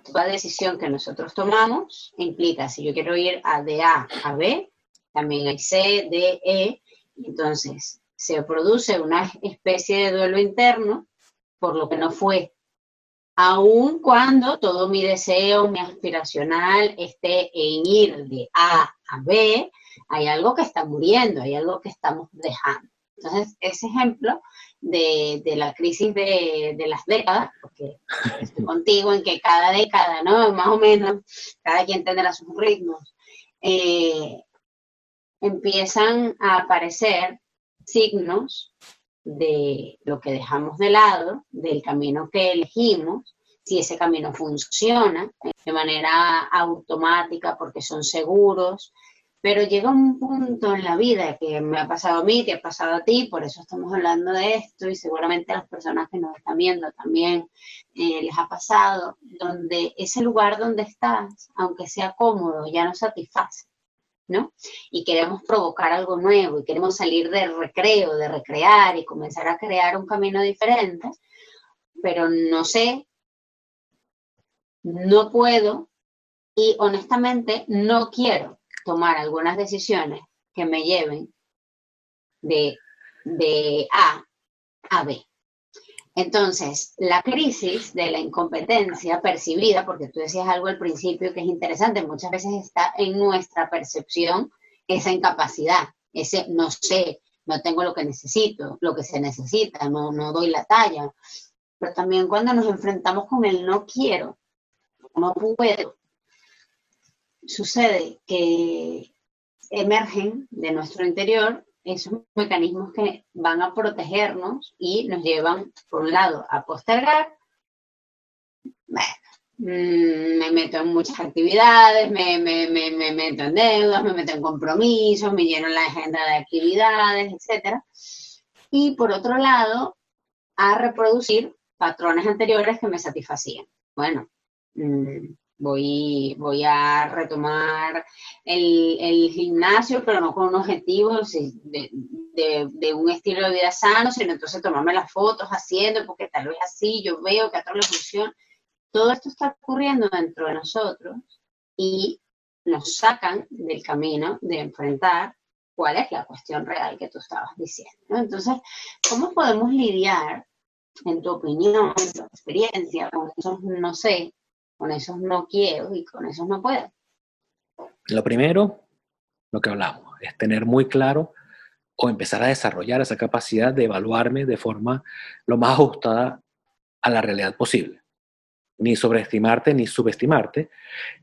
toda 0.00 0.24
decisión 0.24 0.78
que 0.78 0.88
nosotros 0.88 1.34
tomamos 1.34 2.14
implica, 2.16 2.68
si 2.68 2.84
yo 2.84 2.92
quiero 2.92 3.16
ir 3.16 3.40
a 3.44 3.62
de 3.62 3.82
A 3.82 4.08
a 4.24 4.34
B, 4.34 4.70
también 5.12 5.46
hay 5.46 5.58
C, 5.58 6.08
D, 6.10 6.40
E, 6.44 6.82
entonces 7.16 8.00
se 8.16 8.42
produce 8.42 9.00
una 9.00 9.30
especie 9.42 10.06
de 10.06 10.12
duelo 10.16 10.38
interno 10.38 11.06
por 11.58 11.76
lo 11.76 11.88
que 11.88 11.96
no 11.96 12.10
fue, 12.10 12.53
aun 13.36 14.00
cuando 14.00 14.58
todo 14.58 14.88
mi 14.88 15.02
deseo, 15.02 15.68
mi 15.68 15.80
aspiracional 15.80 16.94
esté 16.98 17.50
en 17.54 17.86
ir 17.86 18.28
de 18.28 18.48
A 18.52 18.94
a 19.08 19.20
B, 19.22 19.70
hay 20.08 20.26
algo 20.28 20.54
que 20.54 20.62
está 20.62 20.84
muriendo, 20.84 21.42
hay 21.42 21.54
algo 21.54 21.80
que 21.80 21.88
estamos 21.88 22.28
dejando. 22.32 22.88
Entonces, 23.16 23.56
ese 23.60 23.86
ejemplo 23.86 24.40
de, 24.80 25.42
la 25.56 25.72
crisis 25.74 26.14
de, 26.14 26.76
las 26.86 27.04
décadas, 27.06 27.50
porque 27.62 27.98
estoy 28.40 28.64
contigo 28.64 29.12
en 29.12 29.22
que 29.22 29.40
cada 29.40 29.72
década, 29.72 30.22
¿no? 30.22 30.52
Más 30.52 30.68
o 30.68 30.78
menos, 30.78 31.22
cada 31.62 31.84
quien 31.84 32.04
tendrá 32.04 32.32
sus 32.32 32.48
ritmos, 32.56 33.14
eh, 33.60 34.42
empiezan 35.40 36.36
a 36.40 36.58
aparecer 36.58 37.40
signos 37.84 38.74
de 39.24 39.98
lo 40.04 40.20
que 40.20 40.32
dejamos 40.32 40.78
de 40.78 40.90
lado, 40.90 41.44
del 41.50 41.82
camino 41.82 42.28
que 42.30 42.52
elegimos, 42.52 43.34
si 43.64 43.78
ese 43.78 43.96
camino 43.96 44.32
funciona 44.34 45.30
de 45.64 45.72
manera 45.72 46.40
automática 46.52 47.56
porque 47.56 47.80
son 47.80 48.04
seguros, 48.04 48.92
pero 49.40 49.62
llega 49.62 49.90
un 49.90 50.18
punto 50.18 50.74
en 50.74 50.84
la 50.84 50.96
vida 50.96 51.36
que 51.38 51.60
me 51.60 51.78
ha 51.78 51.86
pasado 51.86 52.20
a 52.20 52.24
mí, 52.24 52.44
que 52.44 52.54
ha 52.54 52.62
pasado 52.62 52.94
a 52.94 53.04
ti, 53.04 53.28
por 53.30 53.44
eso 53.44 53.60
estamos 53.60 53.92
hablando 53.92 54.32
de 54.32 54.54
esto 54.54 54.88
y 54.88 54.96
seguramente 54.96 55.52
a 55.52 55.58
las 55.58 55.68
personas 55.68 56.08
que 56.10 56.18
nos 56.18 56.36
están 56.36 56.56
viendo 56.56 56.90
también 56.92 57.46
eh, 57.94 58.22
les 58.22 58.38
ha 58.38 58.48
pasado, 58.48 59.18
donde 59.20 59.94
ese 59.98 60.22
lugar 60.22 60.58
donde 60.58 60.82
estás, 60.82 61.50
aunque 61.56 61.86
sea 61.86 62.14
cómodo, 62.16 62.66
ya 62.72 62.86
no 62.86 62.94
satisface, 62.94 63.66
¿no? 64.28 64.52
Y 64.90 65.04
queremos 65.04 65.42
provocar 65.42 65.92
algo 65.92 66.16
nuevo 66.16 66.58
y 66.58 66.64
queremos 66.64 66.96
salir 66.96 67.30
del 67.30 67.56
recreo, 67.56 68.16
de 68.16 68.28
recrear 68.28 68.96
y 68.96 69.04
comenzar 69.04 69.48
a 69.48 69.58
crear 69.58 69.96
un 69.96 70.06
camino 70.06 70.42
diferente, 70.42 71.10
pero 72.02 72.28
no 72.28 72.64
sé, 72.64 73.06
no 74.82 75.30
puedo 75.30 75.88
y 76.54 76.76
honestamente 76.78 77.64
no 77.68 78.10
quiero 78.10 78.60
tomar 78.84 79.16
algunas 79.16 79.56
decisiones 79.56 80.20
que 80.54 80.66
me 80.66 80.84
lleven 80.84 81.34
de, 82.42 82.76
de 83.24 83.88
A 83.92 84.24
a 84.90 85.04
B. 85.04 85.24
Entonces, 86.16 86.94
la 86.98 87.22
crisis 87.22 87.92
de 87.92 88.10
la 88.10 88.20
incompetencia 88.20 89.20
percibida, 89.20 89.84
porque 89.84 90.08
tú 90.08 90.20
decías 90.20 90.46
algo 90.46 90.68
al 90.68 90.78
principio 90.78 91.34
que 91.34 91.40
es 91.40 91.46
interesante, 91.46 92.06
muchas 92.06 92.30
veces 92.30 92.52
está 92.64 92.94
en 92.96 93.18
nuestra 93.18 93.68
percepción 93.68 94.52
esa 94.86 95.10
incapacidad, 95.10 95.88
ese 96.12 96.46
no 96.48 96.70
sé, 96.70 97.20
no 97.46 97.60
tengo 97.62 97.82
lo 97.82 97.94
que 97.94 98.04
necesito, 98.04 98.78
lo 98.80 98.94
que 98.94 99.02
se 99.02 99.20
necesita, 99.20 99.88
no, 99.88 100.12
no 100.12 100.32
doy 100.32 100.50
la 100.50 100.64
talla. 100.64 101.12
Pero 101.78 101.92
también 101.94 102.28
cuando 102.28 102.54
nos 102.54 102.66
enfrentamos 102.66 103.26
con 103.26 103.44
el 103.44 103.66
no 103.66 103.84
quiero, 103.84 104.38
no 105.16 105.34
puedo, 105.34 105.96
sucede 107.44 108.20
que 108.26 109.12
emergen 109.70 110.46
de 110.50 110.72
nuestro 110.72 111.04
interior 111.04 111.64
esos 111.84 112.22
mecanismos 112.34 112.92
que 112.92 113.26
van 113.34 113.62
a 113.62 113.74
protegernos 113.74 114.74
y 114.78 115.06
nos 115.08 115.22
llevan, 115.22 115.72
por 115.88 116.02
un 116.02 116.12
lado, 116.12 116.44
a 116.48 116.64
postergar. 116.64 117.36
Mm, 119.58 120.38
me 120.38 120.50
meto 120.52 120.78
en 120.78 120.88
muchas 120.88 121.20
actividades, 121.20 122.10
me, 122.10 122.38
meto 122.38 123.44
en 123.44 123.54
deudas, 123.54 124.02
me 124.02 124.12
meto 124.14 124.32
en 124.32 124.42
compromisos, 124.42 125.32
me 125.32 125.44
lleno 125.44 125.68
la 125.68 125.86
agenda 125.86 126.18
de 126.26 126.34
actividades, 126.36 127.32
etc. 127.32 127.80
Y 128.70 128.96
por 128.96 129.12
otro 129.12 129.36
lado, 129.36 129.96
a 130.56 130.78
reproducir 130.78 131.54
patrones 131.76 132.26
anteriores 132.26 132.80
que 132.80 132.88
me 132.88 132.98
satisfacían. 132.98 133.66
Bueno, 133.94 134.28
mm, 134.74 135.34
Voy, 135.56 136.34
voy 136.38 136.64
a 136.64 137.08
retomar 137.08 138.04
el, 138.44 139.30
gimnasio, 139.30 140.04
pero 140.04 140.20
no 140.20 140.34
con 140.34 140.48
un 140.48 140.56
objetivo 140.56 141.20
de, 141.62 142.94
un 142.94 143.10
estilo 143.10 143.48
de 143.48 143.54
vida 143.54 143.70
sano, 143.70 144.10
sino 144.10 144.32
entonces 144.32 144.60
tomarme 144.60 144.92
las 144.92 145.10
fotos 145.12 145.48
haciendo, 145.48 146.04
porque 146.06 146.28
tal 146.28 146.48
vez 146.48 146.58
así 146.64 147.02
yo 147.04 147.22
veo 147.22 147.50
que 147.50 147.58
a 147.58 147.62
todos 147.62 147.76
les 147.76 147.86
funciona. 147.86 148.34
Todo 148.90 149.12
esto 149.12 149.28
está 149.28 149.56
ocurriendo 149.60 150.08
dentro 150.08 150.46
de 150.46 150.54
nosotros 150.54 151.16
y 151.76 152.20
nos 152.64 152.96
sacan 152.96 153.46
del 153.50 153.82
camino 153.82 154.38
de 154.40 154.60
enfrentar 154.60 155.36
cuál 155.74 155.96
es 155.96 156.10
la 156.12 156.24
cuestión 156.24 156.64
real 156.64 156.98
que 156.98 157.08
tú 157.08 157.18
estabas 157.18 157.50
diciendo. 157.56 157.92
Entonces, 158.08 158.54
¿cómo 159.08 159.32
podemos 159.32 159.70
lidiar, 159.72 160.46
en 161.04 161.22
tu 161.22 161.30
opinión, 161.30 161.92
en 161.96 162.12
tu 162.12 162.22
experiencia, 162.22 163.10
con 163.10 163.30
esos 163.36 163.60
no 163.62 163.94
sé, 163.94 164.32
con 164.76 164.90
esos 164.90 165.18
no 165.18 165.46
quiero 165.46 165.94
y 165.94 166.04
con 166.04 166.26
esos 166.26 166.46
no 166.46 166.60
puedo. 166.60 166.92
Lo 168.08 168.22
primero, 168.22 168.80
lo 169.50 169.60
que 169.60 169.70
hablamos, 169.70 170.14
es 170.20 170.36
tener 170.36 170.66
muy 170.66 170.88
claro 170.88 171.32
o 171.96 172.08
empezar 172.08 172.42
a 172.42 172.48
desarrollar 172.48 173.00
esa 173.00 173.16
capacidad 173.16 173.72
de 173.72 173.84
evaluarme 173.84 174.46
de 174.46 174.56
forma 174.56 175.02
lo 175.46 175.56
más 175.56 175.74
ajustada 175.74 176.42
a 177.02 177.10
la 177.10 177.20
realidad 177.20 177.56
posible. 177.56 178.00
Ni 178.78 178.96
sobreestimarte 178.96 179.72
ni 179.72 179.86
subestimarte, 179.86 180.70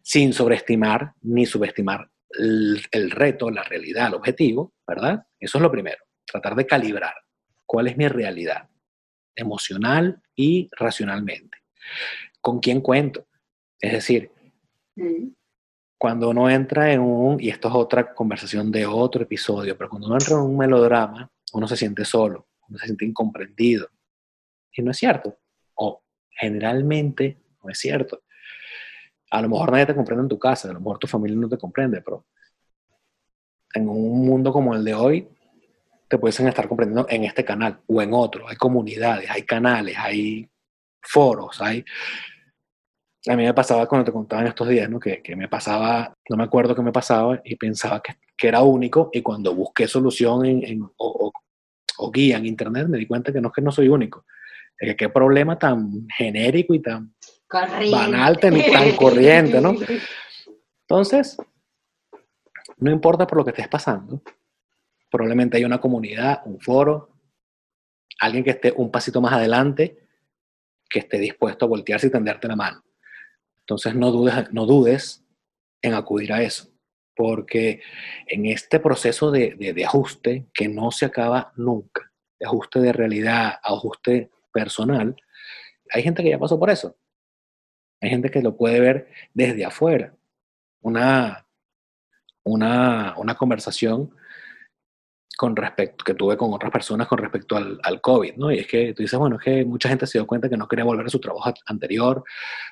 sin 0.01 0.31
sobreestimar 0.33 1.13
ni 1.21 1.45
subestimar 1.45 2.09
el, 2.29 3.11
reto, 3.11 3.49
la 3.49 3.63
realidad, 3.63 4.07
el 4.07 4.13
objetivo, 4.13 4.73
¿verdad? 4.87 5.25
Eso 5.39 5.57
es 5.57 5.61
lo 5.61 5.71
primero, 5.71 6.03
tratar 6.25 6.55
de 6.55 6.65
calibrar 6.65 7.13
cuál 7.65 7.87
es 7.87 7.97
mi 7.97 8.07
realidad 8.07 8.69
emocional 9.35 10.21
y 10.35 10.69
racionalmente. 10.77 11.57
¿Con 12.39 12.59
quién 12.59 12.81
cuento? 12.81 13.27
Es 13.81 13.91
decir, 13.93 14.31
mm. 14.95 15.29
cuando 15.97 16.29
uno 16.29 16.49
entra 16.49 16.93
en 16.93 17.01
un, 17.01 17.41
y 17.41 17.49
esto 17.49 17.67
es 17.67 17.73
otra 17.73 18.13
conversación 18.13 18.71
de 18.71 18.85
otro 18.85 19.23
episodio, 19.23 19.75
pero 19.77 19.89
cuando 19.89 20.07
uno 20.07 20.17
entra 20.17 20.35
en 20.35 20.43
un 20.43 20.57
melodrama, 20.57 21.29
uno 21.53 21.67
se 21.67 21.75
siente 21.75 22.05
solo, 22.05 22.47
uno 22.69 22.77
se 22.77 22.85
siente 22.85 23.05
incomprendido. 23.05 23.89
Y 24.71 24.81
no 24.81 24.91
es 24.91 24.97
cierto. 24.97 25.37
O 25.75 26.03
generalmente 26.29 27.41
no 27.63 27.69
es 27.69 27.79
cierto. 27.79 28.23
A 29.31 29.41
lo 29.41 29.49
mejor 29.49 29.71
nadie 29.71 29.87
te 29.87 29.95
comprende 29.95 30.23
en 30.23 30.29
tu 30.29 30.39
casa, 30.39 30.69
a 30.69 30.73
lo 30.73 30.79
mejor 30.79 30.99
tu 30.99 31.07
familia 31.07 31.37
no 31.37 31.49
te 31.49 31.57
comprende, 31.57 32.01
pero 32.01 32.25
en 33.73 33.87
un 33.87 34.25
mundo 34.25 34.51
como 34.51 34.75
el 34.75 34.83
de 34.83 34.93
hoy, 34.93 35.27
te 36.11 36.17
pueden 36.17 36.47
estar 36.49 36.67
comprendiendo 36.67 37.07
en 37.09 37.23
este 37.23 37.45
canal 37.45 37.79
o 37.87 38.01
en 38.01 38.13
otro. 38.13 38.45
Hay 38.49 38.57
comunidades, 38.57 39.29
hay 39.29 39.43
canales, 39.43 39.95
hay 39.97 40.49
foros, 41.01 41.61
hay 41.61 41.85
a 43.27 43.35
mí 43.35 43.43
me 43.43 43.53
pasaba 43.53 43.87
cuando 43.87 44.05
te 44.05 44.11
contaba 44.11 44.41
en 44.41 44.47
estos 44.47 44.67
días, 44.67 44.89
¿no? 44.89 44.99
Que, 44.99 45.21
que 45.21 45.35
me 45.35 45.47
pasaba, 45.47 46.13
no 46.29 46.37
me 46.37 46.43
acuerdo 46.43 46.75
qué 46.75 46.81
me 46.81 46.91
pasaba 46.91 47.39
y 47.43 47.55
pensaba 47.55 48.01
que, 48.01 48.15
que 48.35 48.47
era 48.47 48.61
único 48.61 49.09
y 49.13 49.21
cuando 49.21 49.53
busqué 49.53 49.87
solución 49.87 50.45
en, 50.45 50.63
en 50.65 50.83
o, 50.97 51.31
o, 51.97 52.11
guía 52.11 52.37
en 52.37 52.47
internet 52.47 52.87
me 52.87 52.97
di 52.97 53.05
cuenta 53.05 53.31
que 53.31 53.39
no 53.39 53.49
es 53.49 53.53
que 53.53 53.61
no 53.61 53.71
soy 53.71 53.89
único, 53.89 54.25
es 54.77 54.89
que 54.89 54.95
qué 54.95 55.09
problema 55.09 55.59
tan 55.59 56.07
genérico 56.09 56.73
y 56.73 56.81
tan 56.81 57.13
banal, 57.91 58.39
tan, 58.39 58.59
tan 58.59 58.91
corriente, 58.95 59.61
¿no? 59.61 59.75
Entonces, 60.87 61.37
no 62.77 62.91
importa 62.91 63.27
por 63.27 63.37
lo 63.37 63.45
que 63.45 63.51
estés 63.51 63.67
pasando, 63.67 64.23
probablemente 65.11 65.57
hay 65.57 65.65
una 65.65 65.79
comunidad, 65.79 66.41
un 66.45 66.59
foro, 66.59 67.09
alguien 68.19 68.43
que 68.43 68.51
esté 68.51 68.73
un 68.75 68.89
pasito 68.89 69.21
más 69.21 69.33
adelante, 69.33 69.99
que 70.89 70.99
esté 70.99 71.19
dispuesto 71.19 71.65
a 71.65 71.69
voltearse 71.69 72.07
y 72.07 72.11
tenderte 72.11 72.47
la 72.47 72.55
mano. 72.55 72.83
Entonces 73.61 73.95
no 73.95 74.11
dudes, 74.11 74.51
no 74.51 74.65
dudes 74.65 75.23
en 75.81 75.93
acudir 75.93 76.33
a 76.33 76.41
eso, 76.41 76.69
porque 77.15 77.81
en 78.27 78.45
este 78.45 78.79
proceso 78.79 79.31
de, 79.31 79.55
de 79.55 79.85
ajuste 79.85 80.47
que 80.53 80.67
no 80.67 80.91
se 80.91 81.05
acaba 81.05 81.53
nunca, 81.55 82.11
de 82.39 82.45
ajuste 82.45 82.79
de 82.79 82.93
realidad, 82.93 83.59
ajuste 83.63 84.29
personal, 84.51 85.15
hay 85.91 86.03
gente 86.03 86.23
que 86.23 86.29
ya 86.29 86.39
pasó 86.39 86.59
por 86.59 86.69
eso. 86.69 86.95
Hay 88.01 88.09
gente 88.09 88.31
que 88.31 88.41
lo 88.41 88.55
puede 88.55 88.79
ver 88.79 89.09
desde 89.33 89.65
afuera. 89.65 90.15
Una, 90.81 91.45
una, 92.43 93.15
una 93.17 93.35
conversación 93.35 94.15
con 95.37 95.55
respecto, 95.55 96.03
que 96.03 96.13
tuve 96.13 96.37
con 96.37 96.53
otras 96.53 96.71
personas 96.71 97.07
con 97.07 97.17
respecto 97.17 97.57
al, 97.57 97.79
al, 97.83 98.01
COVID, 98.01 98.35
¿no? 98.35 98.51
Y 98.51 98.59
es 98.59 98.67
que 98.67 98.93
tú 98.93 99.01
dices, 99.01 99.17
bueno, 99.17 99.37
es 99.37 99.43
que 99.43 99.65
mucha 99.65 99.89
gente 99.89 100.05
se 100.05 100.17
dio 100.17 100.27
cuenta 100.27 100.49
que 100.49 100.57
no 100.57 100.67
quería 100.67 100.85
volver 100.85 101.05
a 101.05 101.09
su 101.09 101.19
trabajo 101.19 101.53
anterior, 101.65 102.23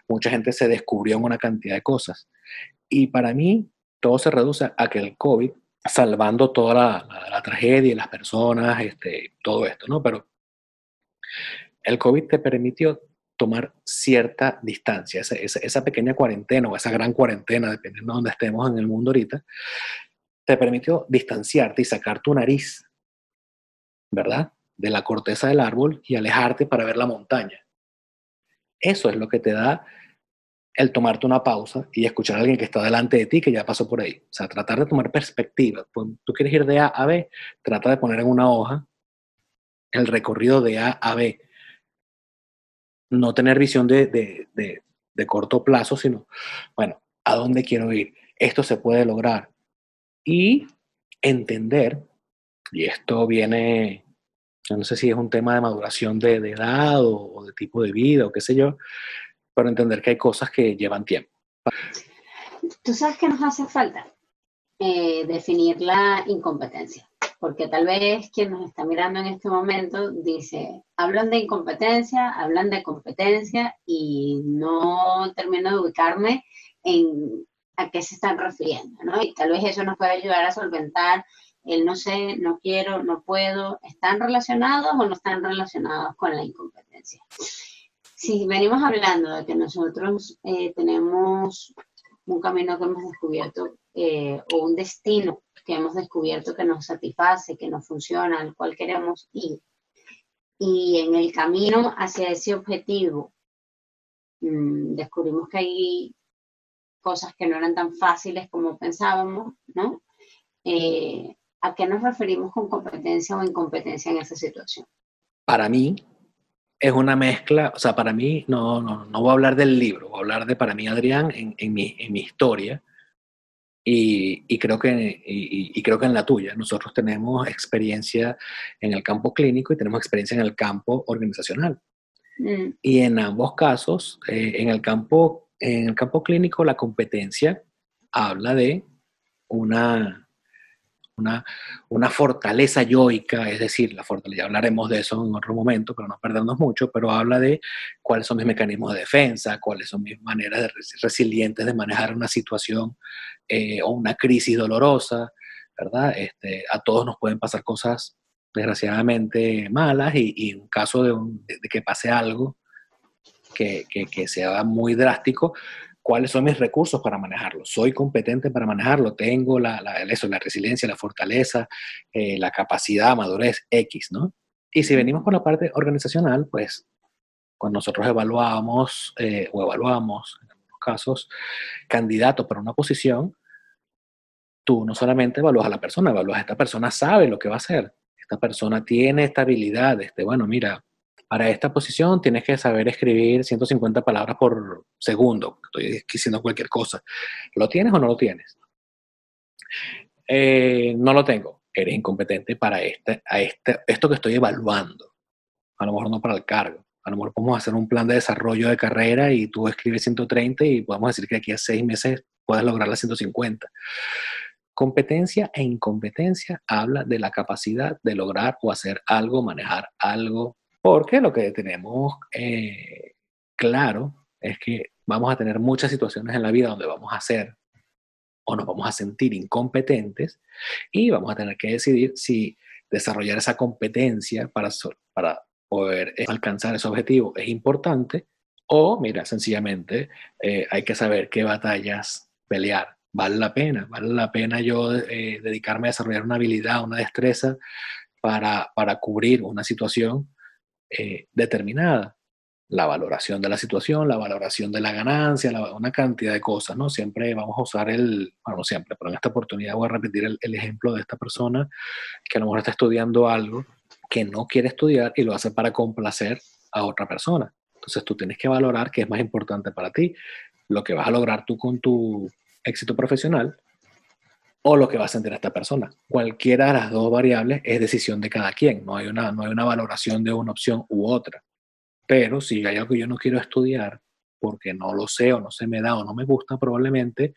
mucha 0.07 0.29
gente 0.29 0.51
se 0.51 0.67
descubrió 0.67 1.17
en 1.17 1.23
una 1.23 1.37
cantidad 1.37 1.75
de 1.75 1.81
cosas. 1.81 2.29
Y 2.87 3.07
para 3.07 3.33
mí, 3.33 3.71
todo 3.99 4.19
se 4.19 4.31
reduce 4.31 4.71
a 4.75 4.87
que 4.87 4.99
el 4.99 5.17
COVID, 5.17 5.51
salvando 5.85 6.51
toda 6.51 6.73
la, 6.73 7.07
la, 7.09 7.29
la 7.29 7.41
tragedia, 7.41 7.95
las 7.95 8.07
personas, 8.07 8.81
este, 8.81 9.33
todo 9.43 9.65
esto, 9.65 9.87
¿no? 9.87 10.03
Pero 10.03 10.27
el 11.83 11.97
COVID 11.97 12.27
te 12.27 12.39
permitió 12.39 13.01
tomar 13.39 13.73
cierta 13.85 14.59
distancia, 14.61 15.21
esa, 15.21 15.35
esa, 15.35 15.59
esa, 15.59 15.83
pequeña 15.83 16.13
cuarentena 16.13 16.67
o 16.67 16.75
esa 16.75 16.91
gran 16.91 17.13
cuarentena, 17.13 17.71
dependiendo 17.71 18.11
de 18.11 18.17
dónde 18.17 18.29
estemos 18.31 18.69
en 18.69 18.77
el 18.77 18.85
mundo 18.85 19.11
ahorita, 19.11 19.45
te 20.50 20.58
permitió 20.58 21.06
distanciarte 21.08 21.84
y 21.84 21.86
sacar 21.86 22.22
tu 22.22 22.34
nariz, 22.34 22.84
¿verdad? 24.12 24.51
De 24.75 24.89
la 24.89 25.03
corteza 25.03 25.48
del 25.48 25.60
árbol 25.60 26.01
y 26.08 26.15
alejarte 26.15 26.65
para 26.65 26.86
ver 26.86 26.98
la 26.98 27.06
montaña. 27.06 27.63
Eso 28.79 29.12
es 29.12 29.15
lo 29.15 29.29
que 29.29 29.38
te 29.39 29.51
da 29.53 29.86
el 30.74 30.91
tomarte 30.91 31.27
una 31.27 31.44
pausa 31.44 31.88
y 31.94 32.03
escuchar 32.03 32.38
a 32.38 32.39
alguien 32.39 32.58
que 32.58 32.63
está 32.63 32.82
delante 32.82 33.18
de 33.18 33.27
ti 33.27 33.41
que 33.41 33.51
ya 33.51 33.63
pasó 33.63 33.88
por 33.88 34.01
ahí. 34.01 34.24
O 34.24 34.34
sea, 34.34 34.48
tratar 34.48 34.79
de 34.79 34.88
tomar 34.88 35.12
perspectiva. 35.12 35.86
Pues, 35.94 36.08
tú 36.24 36.34
quieres 36.34 36.51
ir 36.51 36.65
de 36.65 36.79
A 36.79 36.88
a 36.88 37.06
B, 37.06 37.29
trata 37.62 37.91
de 37.91 37.98
poner 37.98 38.22
en 38.22 38.27
una 38.27 38.50
hoja 38.50 38.88
el 39.91 40.08
recorrido 40.08 40.62
de 40.62 40.79
A 40.79 40.89
a 40.94 41.13
B 41.13 41.39
no 43.12 43.36
tener 43.36 43.60
visión 43.60 43.86
de, 43.86 44.08
de, 44.08 44.48
de, 44.56 44.82
de, 45.13 45.25
corto 45.27 45.63
plazo, 45.63 45.96
sino, 45.96 46.25
bueno, 46.75 47.03
¿a 47.24 47.36
dónde 47.36 47.63
quiero 47.63 47.94
ir? 47.94 48.15
Esto 48.36 48.63
se 48.63 48.77
puede 48.77 49.06
lograr. 49.06 49.51
Y 50.23 50.67
entender, 51.21 52.03
y 52.71 52.85
esto 52.85 53.25
viene, 53.27 54.05
no 54.69 54.83
sé 54.83 54.95
si 54.95 55.09
es 55.09 55.15
un 55.15 55.29
tema 55.29 55.55
de 55.55 55.61
maduración 55.61 56.19
de, 56.19 56.35
edad 56.35 57.03
o, 57.03 57.43
de 57.45 57.53
tipo 57.53 57.81
de 57.81 57.91
vida 57.91 58.25
o 58.25 58.31
qué 58.31 58.41
sé 58.41 58.55
yo, 58.55 58.77
pero 59.53 59.69
entender 59.69 60.01
que 60.01 60.11
hay 60.11 60.17
cosas 60.17 60.51
que 60.51 60.75
llevan 60.75 61.05
tiempo. 61.05 61.31
¿Tú 62.83 62.93
sabes 62.93 63.17
qué 63.17 63.27
nos 63.29 63.41
hace 63.41 63.65
falta? 63.65 64.07
Eh, 64.79 65.25
definir 65.25 65.81
la 65.81 66.23
incompetencia 66.27 67.09
porque 67.39 67.69
tal 67.69 67.85
vez 67.85 68.29
quien 68.31 68.51
nos 68.51 68.65
está 68.65 68.85
mirando 68.85 69.19
en 69.21 69.27
este 69.27 69.49
momento 69.49 70.11
dice, 70.11 70.83
hablan 70.97 71.29
de 71.29 71.39
incompetencia, 71.39 72.29
hablan 72.31 72.69
de 72.69 72.83
competencia 72.83 73.75
y 73.85 74.41
no 74.43 75.33
termino 75.35 75.71
de 75.71 75.79
ubicarme 75.79 76.43
en 76.83 77.45
a 77.79 77.89
qué 77.89 78.01
se 78.01 78.15
están 78.15 78.38
refiriendo, 78.38 79.01
¿no? 79.03 79.21
Y 79.21 79.33
tal 79.33 79.51
vez 79.51 79.63
eso 79.63 79.83
nos 79.83 79.98
puede 79.98 80.12
ayudar 80.12 80.45
a 80.45 80.51
solventar 80.51 81.25
el 81.63 81.86
no 81.86 81.95
sé, 81.95 82.36
no 82.38 82.59
quiero, 82.59 83.03
no 83.03 83.21
puedo, 83.24 83.79
¿están 83.83 84.19
relacionados 84.19 84.91
o 84.93 85.05
no 85.05 85.13
están 85.13 85.43
relacionados 85.43 86.15
con 86.15 86.36
la 86.36 86.43
incompetencia? 86.43 87.24
Si 88.15 88.45
venimos 88.48 88.83
hablando 88.83 89.33
de 89.36 89.45
que 89.45 89.55
nosotros 89.55 90.38
eh, 90.43 90.74
tenemos 90.74 91.74
un 92.25 92.41
camino 92.41 92.77
que 92.77 92.83
hemos 92.83 93.03
descubierto 93.03 93.77
eh, 93.93 94.42
o 94.53 94.57
un 94.57 94.75
destino 94.75 95.42
que 95.65 95.75
hemos 95.75 95.96
descubierto 95.96 96.55
que 96.55 96.65
nos 96.65 96.85
satisface, 96.85 97.57
que 97.57 97.70
nos 97.70 97.87
funciona, 97.87 98.39
al 98.39 98.55
cual 98.55 98.75
queremos 98.75 99.29
ir. 99.33 99.59
Y 100.57 101.00
en 101.00 101.15
el 101.15 101.31
camino 101.31 101.94
hacia 101.98 102.29
ese 102.29 102.55
objetivo 102.55 103.31
mmm, 104.42 104.96
descubrimos 104.96 105.48
que 105.48 105.57
hay 105.57 106.15
cosas 107.00 107.33
que 107.38 107.48
no 107.48 107.57
eran 107.57 107.75
tan 107.75 107.94
fáciles 107.96 108.50
como 108.50 108.77
pensábamos, 108.77 109.53
¿no? 109.74 110.01
Eh, 110.64 111.35
¿A 111.62 111.75
qué 111.75 111.88
nos 111.88 112.01
referimos 112.01 112.51
con 112.53 112.70
competencia 112.70 113.38
o 113.38 113.44
incompetencia 113.44 114.12
en 114.12 114.20
esa 114.20 114.35
situación? 114.35 114.85
Para 115.46 115.68
mí 115.68 115.96
es 116.79 116.92
una 116.92 117.16
mezcla, 117.16 117.74
o 117.75 117.79
sea, 117.79 117.96
para 117.96 118.14
mí 118.14 118.46
no, 118.48 118.81
no, 118.81 119.05
no 119.05 119.22
voy 119.22 119.29
a 119.29 119.33
hablar 119.33 119.55
del 119.55 119.77
libro, 119.77 120.09
voy 120.09 120.20
a 120.20 120.22
hablar 120.22 120.46
de 120.46 120.55
para 120.55 120.74
mí, 120.74 120.88
Adrián, 120.88 121.31
en, 121.31 121.55
en, 121.57 121.74
mi, 121.74 121.96
en 122.00 122.14
mi 122.14 122.22
historia 122.22 122.81
y, 123.83 124.46
y, 124.48 124.59
creo 124.59 124.77
que, 124.77 124.90
y, 125.25 125.72
y, 125.77 125.83
creo 125.83 125.98
que 125.98 126.05
en 126.05 126.14
la 126.14 126.25
tuya. 126.25 126.53
Nosotros 126.55 126.94
tenemos 126.94 127.48
experiencia 127.48 128.38
en 128.79 128.94
el 128.94 129.01
campo 129.01 129.33
clínico 129.33 129.74
y 129.74 129.77
tenemos 129.77 130.00
experiencia 130.00 130.35
en 130.35 130.42
el 130.42 130.55
campo 130.55 131.03
organizacional. 131.07 131.81
Mm. 132.40 132.74
Y 132.81 133.00
en 133.00 133.20
ambos 133.20 133.53
casos, 133.55 134.20
eh, 134.27 134.53
en, 134.57 134.70
el 134.70 134.81
campo, 134.81 135.49
en 135.59 135.89
el 135.89 135.95
campo 135.95 136.24
clínico, 136.24 136.63
la 136.63 136.75
competencia 136.75 137.61
habla 138.11 138.55
de 138.55 138.83
una, 139.50 140.27
una, 141.17 141.45
una, 141.89 142.09
fortaleza 142.09 142.83
yoica, 142.83 143.50
es 143.50 143.59
decir, 143.59 143.93
la 143.93 144.03
fortaleza, 144.03 144.45
hablaremos 144.45 144.89
de 144.89 145.00
eso 145.00 145.24
en 145.25 145.35
otro 145.35 145.53
momento, 145.53 145.93
pero 145.93 146.07
no 146.07 146.19
perdernos 146.22 146.59
mucho, 146.59 146.91
pero 146.91 147.11
habla 147.11 147.39
de 147.39 147.59
cuáles 148.01 148.27
son 148.27 148.37
mis 148.37 148.45
mecanismos 148.45 148.93
de 148.93 149.01
defensa, 149.01 149.59
cuáles 149.59 149.89
son 149.89 150.03
mis 150.03 150.22
maneras 150.22 150.61
de 150.61 150.72
resilientes 151.01 151.65
de 151.65 151.74
manejar 151.74 152.15
una 152.15 152.27
situación 152.27 152.98
eh, 153.48 153.81
o 153.81 153.89
una 153.89 154.15
crisis 154.15 154.57
dolorosa, 154.57 155.31
¿verdad? 155.77 156.13
Este, 156.17 156.63
a 156.72 156.79
todos 156.79 157.05
nos 157.05 157.17
pueden 157.19 157.39
pasar 157.39 157.63
cosas 157.63 158.15
desgraciadamente 158.53 159.69
malas 159.69 160.15
y, 160.15 160.33
y 160.35 160.51
en 160.51 160.67
caso 160.67 161.03
de, 161.03 161.11
un, 161.11 161.45
de, 161.45 161.57
de, 161.61 161.69
que 161.69 161.81
pase 161.81 162.09
algo 162.09 162.57
que, 163.53 163.85
que, 163.90 164.05
que 164.05 164.27
sea 164.27 164.64
muy 164.64 164.96
drástico, 164.96 165.53
cuáles 166.01 166.31
son 166.31 166.44
mis 166.44 166.57
recursos 166.57 167.01
para 167.01 167.18
manejarlo. 167.18 167.62
Soy 167.66 167.94
competente 167.94 168.50
para 168.50 168.66
manejarlo, 168.66 169.14
tengo 169.14 169.59
la, 169.59 169.81
la, 169.81 170.01
eso, 170.01 170.27
la 170.27 170.40
resiliencia, 170.40 170.88
la 170.88 170.96
fortaleza, 170.96 171.68
eh, 172.12 172.38
la 172.40 172.51
capacidad, 172.51 173.16
madurez 173.16 173.68
X, 173.70 174.07
¿no? 174.12 174.33
Y 174.72 174.83
si 174.83 174.96
venimos 174.96 175.24
por 175.24 175.33
la 175.33 175.44
parte 175.44 175.72
organizacional, 175.74 176.48
pues 176.50 176.88
cuando 177.57 177.77
nosotros 177.77 178.07
evaluamos 178.07 179.14
eh, 179.20 179.50
o 179.51 179.64
evaluamos, 179.64 180.40
en 180.42 180.51
algunos 180.51 180.79
casos, 180.79 181.29
candidatos 181.88 182.48
para 182.48 182.62
una 182.62 182.74
posición, 182.74 183.35
tú 184.64 184.85
no 184.85 184.96
solamente 184.96 185.42
evalúas 185.42 185.66
a 185.66 185.70
la 185.70 185.79
persona, 185.79 186.12
evalúas 186.12 186.38
a 186.38 186.42
esta 186.42 186.55
persona 186.55 186.90
sabe 186.90 187.27
lo 187.27 187.38
que 187.38 187.50
va 187.50 187.55
a 187.55 187.57
hacer, 187.57 187.94
esta 188.18 188.38
persona 188.38 188.85
tiene 188.85 189.25
esta 189.25 189.42
habilidad, 189.42 190.01
este, 190.01 190.24
bueno, 190.24 190.48
mira, 190.48 190.83
para 191.29 191.48
esta 191.48 191.72
posición 191.72 192.20
tienes 192.20 192.44
que 192.44 192.57
saber 192.57 192.87
escribir 192.87 193.46
150 193.46 194.01
palabras 194.01 194.35
por 194.37 194.85
segundo. 194.98 195.59
Estoy 195.63 196.03
diciendo 196.11 196.42
cualquier 196.42 196.68
cosa. 196.68 197.03
¿Lo 197.53 197.70
tienes 197.70 197.94
o 197.94 198.00
no 198.00 198.07
lo 198.07 198.18
tienes? 198.18 198.57
Eh, 200.27 200.96
no 200.98 201.13
lo 201.13 201.24
tengo. 201.24 201.61
Eres 201.72 201.94
incompetente 201.94 202.55
para 202.55 202.81
este, 202.81 203.22
a 203.24 203.42
este, 203.42 203.79
esto 203.85 204.09
que 204.09 204.15
estoy 204.15 204.33
evaluando. 204.33 205.13
A 205.77 205.85
lo 205.85 205.94
mejor 205.94 206.09
no 206.09 206.20
para 206.20 206.35
el 206.35 206.46
cargo. 206.46 206.83
A 207.03 207.11
lo 207.11 207.18
mejor 207.18 207.33
podemos 207.33 207.57
hacer 207.59 207.75
un 207.75 207.87
plan 207.87 208.07
de 208.07 208.15
desarrollo 208.15 208.68
de 208.68 208.75
carrera 208.75 209.31
y 209.31 209.48
tú 209.48 209.68
escribes 209.68 210.01
130 210.01 210.65
y 210.65 210.81
podemos 210.81 211.15
decir 211.15 211.29
que 211.29 211.35
aquí 211.35 211.51
a 211.51 211.59
seis 211.59 211.83
meses 211.85 212.24
puedes 212.44 212.63
lograr 212.65 212.87
las 212.87 213.00
150. 213.01 213.68
Competencia 214.74 215.51
e 215.53 215.61
incompetencia 215.61 216.63
habla 216.65 217.03
de 217.03 217.20
la 217.20 217.29
capacidad 217.29 218.00
de 218.01 218.15
lograr 218.15 218.57
o 218.63 218.72
hacer 218.72 219.03
algo, 219.05 219.44
manejar 219.44 219.89
algo, 220.00 220.57
porque 220.81 221.22
lo 221.22 221.33
que 221.33 221.51
tenemos 221.51 222.13
eh, 222.33 223.13
claro 223.55 224.27
es 224.39 224.57
que 224.59 224.94
vamos 225.05 225.31
a 225.31 225.35
tener 225.35 225.59
muchas 225.59 225.92
situaciones 225.92 226.35
en 226.35 226.44
la 226.44 226.51
vida 226.51 226.70
donde 226.70 226.85
vamos 226.85 227.11
a 227.11 227.20
ser 227.20 227.55
o 228.46 228.55
nos 228.55 228.65
vamos 228.65 228.87
a 228.87 228.92
sentir 228.92 229.33
incompetentes 229.33 230.39
y 230.92 231.09
vamos 231.09 231.31
a 231.31 231.35
tener 231.35 231.57
que 231.57 231.72
decidir 231.72 232.13
si 232.15 232.57
desarrollar 232.89 233.37
esa 233.37 233.55
competencia 233.55 234.48
para, 234.48 234.70
para 235.13 235.44
poder 235.68 236.15
alcanzar 236.27 236.75
ese 236.75 236.87
objetivo 236.87 237.33
es 237.35 237.48
importante 237.48 238.27
o, 238.72 239.00
mira, 239.00 239.25
sencillamente 239.25 240.09
eh, 240.42 240.68
hay 240.70 240.83
que 240.83 240.94
saber 240.94 241.29
qué 241.29 241.44
batallas 241.44 242.29
pelear. 242.48 242.98
Vale 243.11 243.37
la 243.37 243.51
pena, 243.51 243.87
vale 243.89 244.13
la 244.13 244.31
pena 244.31 244.61
yo 244.61 244.96
eh, 244.96 245.39
dedicarme 245.42 245.87
a 245.87 245.89
desarrollar 245.89 246.22
una 246.22 246.35
habilidad, 246.35 246.83
una 246.83 246.98
destreza 246.98 247.57
para, 248.22 248.72
para 248.75 249.00
cubrir 249.00 249.42
una 249.42 249.63
situación 249.63 250.29
eh, 250.89 251.27
determinada. 251.31 252.15
La 252.71 252.85
valoración 252.85 253.41
de 253.41 253.49
la 253.49 253.57
situación, 253.57 254.07
la 254.07 254.17
valoración 254.17 254.71
de 254.71 254.79
la 254.79 254.91
ganancia, 254.91 255.51
la, 255.51 255.73
una 255.73 255.91
cantidad 255.91 256.33
de 256.33 256.39
cosas, 256.41 256.77
¿no? 256.77 256.87
Siempre 256.87 257.33
vamos 257.33 257.57
a 257.57 257.63
usar 257.63 257.89
el, 257.89 258.31
bueno, 258.45 258.57
no 258.57 258.63
siempre, 258.63 258.95
pero 258.99 259.09
en 259.09 259.15
esta 259.15 259.29
oportunidad 259.29 259.73
voy 259.73 259.87
a 259.87 259.93
repetir 259.93 260.25
el, 260.25 260.37
el 260.39 260.53
ejemplo 260.53 260.93
de 260.93 261.01
esta 261.01 261.17
persona 261.17 261.67
que 262.23 262.37
a 262.37 262.41
lo 262.41 262.45
mejor 262.45 262.59
está 262.59 262.71
estudiando 262.71 263.27
algo 263.27 263.65
que 264.07 264.23
no 264.23 264.45
quiere 264.45 264.67
estudiar 264.67 265.13
y 265.15 265.23
lo 265.23 265.33
hace 265.33 265.49
para 265.49 265.73
complacer 265.73 266.39
a 266.71 266.85
otra 266.85 267.07
persona. 267.07 267.51
Entonces 267.73 268.03
tú 268.03 268.15
tienes 268.15 268.37
que 268.37 268.47
valorar 268.47 268.91
qué 268.91 269.01
es 269.01 269.09
más 269.09 269.19
importante 269.19 269.71
para 269.71 269.91
ti, 269.91 270.13
lo 270.67 270.83
que 270.83 270.93
vas 270.93 271.07
a 271.07 271.11
lograr 271.11 271.45
tú 271.45 271.57
con 271.57 271.79
tu 271.79 272.29
éxito 272.63 272.95
profesional 272.95 273.57
o 274.61 274.75
lo 274.75 274.87
que 274.87 274.98
va 274.98 275.05
a 275.05 275.09
sentir 275.09 275.33
esta 275.33 275.51
persona. 275.51 275.89
Cualquiera 276.09 276.67
de 276.67 276.74
las 276.74 276.91
dos 276.91 277.11
variables 277.11 277.61
es 277.63 277.79
decisión 277.79 278.19
de 278.22 278.29
cada 278.29 278.51
quien, 278.53 278.85
no 278.85 278.98
hay 278.98 279.07
una, 279.07 279.31
no 279.31 279.43
hay 279.43 279.51
una 279.51 279.65
valoración 279.65 280.24
de 280.24 280.33
una 280.33 280.51
opción 280.51 280.83
u 280.89 281.09
otra. 281.09 281.43
Pero 282.07 282.41
si 282.41 282.65
hay 282.65 282.77
algo 282.77 282.93
que 282.93 283.00
yo 283.00 283.07
no 283.07 283.15
quiero 283.15 283.37
estudiar 283.37 284.01
porque 284.39 284.74
no 284.74 284.93
lo 284.93 285.07
sé 285.07 285.33
o 285.33 285.39
no 285.39 285.51
se 285.51 285.67
me 285.67 285.81
da 285.81 285.95
o 285.95 286.03
no 286.03 286.13
me 286.13 286.25
gusta, 286.25 286.57
probablemente 286.57 287.33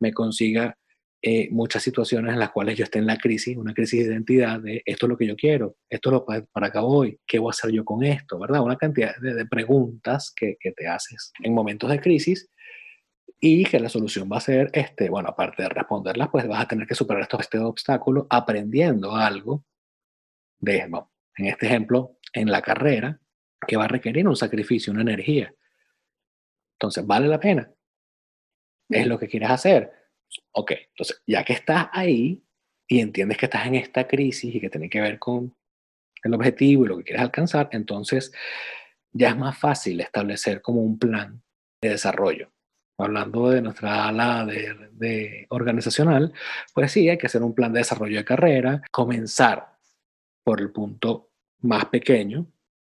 me 0.00 0.12
consiga 0.12 0.76
eh, 1.20 1.48
muchas 1.50 1.82
situaciones 1.82 2.32
en 2.32 2.38
las 2.38 2.50
cuales 2.50 2.78
yo 2.78 2.84
esté 2.84 3.00
en 3.00 3.06
la 3.06 3.16
crisis, 3.16 3.56
una 3.56 3.74
crisis 3.74 4.06
de 4.06 4.12
identidad 4.12 4.60
de 4.60 4.82
esto 4.86 5.06
es 5.06 5.10
lo 5.10 5.16
que 5.16 5.26
yo 5.26 5.34
quiero, 5.34 5.76
esto 5.90 6.10
es 6.10 6.12
lo 6.12 6.24
para, 6.24 6.44
para 6.46 6.68
acá 6.68 6.80
voy, 6.80 7.18
¿qué 7.26 7.40
voy 7.40 7.48
a 7.48 7.50
hacer 7.50 7.72
yo 7.72 7.84
con 7.84 8.04
esto? 8.04 8.38
¿Verdad? 8.38 8.62
Una 8.62 8.76
cantidad 8.76 9.16
de, 9.16 9.44
preguntas 9.46 10.32
que, 10.34 10.56
que, 10.60 10.70
te 10.70 10.86
haces 10.86 11.32
en 11.42 11.54
momentos 11.54 11.90
de 11.90 12.00
crisis 12.00 12.48
y 13.40 13.64
que 13.64 13.78
la 13.78 13.88
solución 13.88 14.28
va 14.30 14.38
a 14.38 14.40
ser, 14.40 14.70
este, 14.72 15.08
bueno, 15.08 15.28
aparte 15.28 15.62
de 15.62 15.68
responderlas, 15.68 16.28
pues 16.30 16.46
vas 16.48 16.62
a 16.62 16.68
tener 16.68 16.86
que 16.86 16.94
superar 16.94 17.22
estos 17.22 17.40
este 17.40 17.58
obstáculos 17.58 18.26
aprendiendo 18.30 19.14
algo 19.14 19.64
de, 20.58 20.78
en 20.78 21.46
este 21.46 21.66
ejemplo, 21.66 22.18
en 22.32 22.50
la 22.50 22.62
carrera, 22.62 23.20
que 23.66 23.76
va 23.76 23.84
a 23.84 23.88
requerir 23.88 24.26
un 24.26 24.36
sacrificio, 24.36 24.92
una 24.92 25.02
energía. 25.02 25.54
Entonces, 26.74 27.06
¿vale 27.06 27.28
la 27.28 27.40
pena? 27.40 27.70
¿Es 28.88 29.06
lo 29.06 29.18
que 29.18 29.28
quieres 29.28 29.50
hacer? 29.50 29.92
Ok, 30.52 30.72
entonces 30.90 31.22
ya 31.26 31.44
que 31.44 31.52
estás 31.52 31.88
ahí 31.92 32.42
y 32.86 33.00
entiendes 33.00 33.38
que 33.38 33.46
estás 33.46 33.66
en 33.66 33.74
esta 33.74 34.06
crisis 34.06 34.54
y 34.54 34.60
que 34.60 34.70
tiene 34.70 34.88
que 34.88 35.00
ver 35.00 35.18
con 35.18 35.54
el 36.22 36.34
objetivo 36.34 36.84
y 36.84 36.88
lo 36.88 36.98
que 36.98 37.04
quieres 37.04 37.22
alcanzar, 37.22 37.68
entonces 37.72 38.32
ya 39.12 39.30
es 39.30 39.36
más 39.36 39.58
fácil 39.58 40.00
establecer 40.00 40.60
como 40.62 40.82
un 40.82 40.98
plan 40.98 41.42
de 41.80 41.90
desarrollo. 41.90 42.50
Hablando 42.98 43.50
de 43.50 43.62
nuestra 43.62 44.08
ala 44.08 44.44
de, 44.44 44.90
de 44.92 45.46
organizacional, 45.50 46.32
pues 46.74 46.92
sí, 46.92 47.08
hay 47.08 47.16
que 47.16 47.28
hacer 47.28 47.42
un 47.42 47.54
plan 47.54 47.72
de 47.72 47.78
desarrollo 47.78 48.18
de 48.18 48.24
carrera, 48.24 48.82
comenzar 48.90 49.78
por 50.42 50.60
el 50.60 50.70
punto 50.70 51.30
más 51.60 51.86
pequeño. 51.86 52.46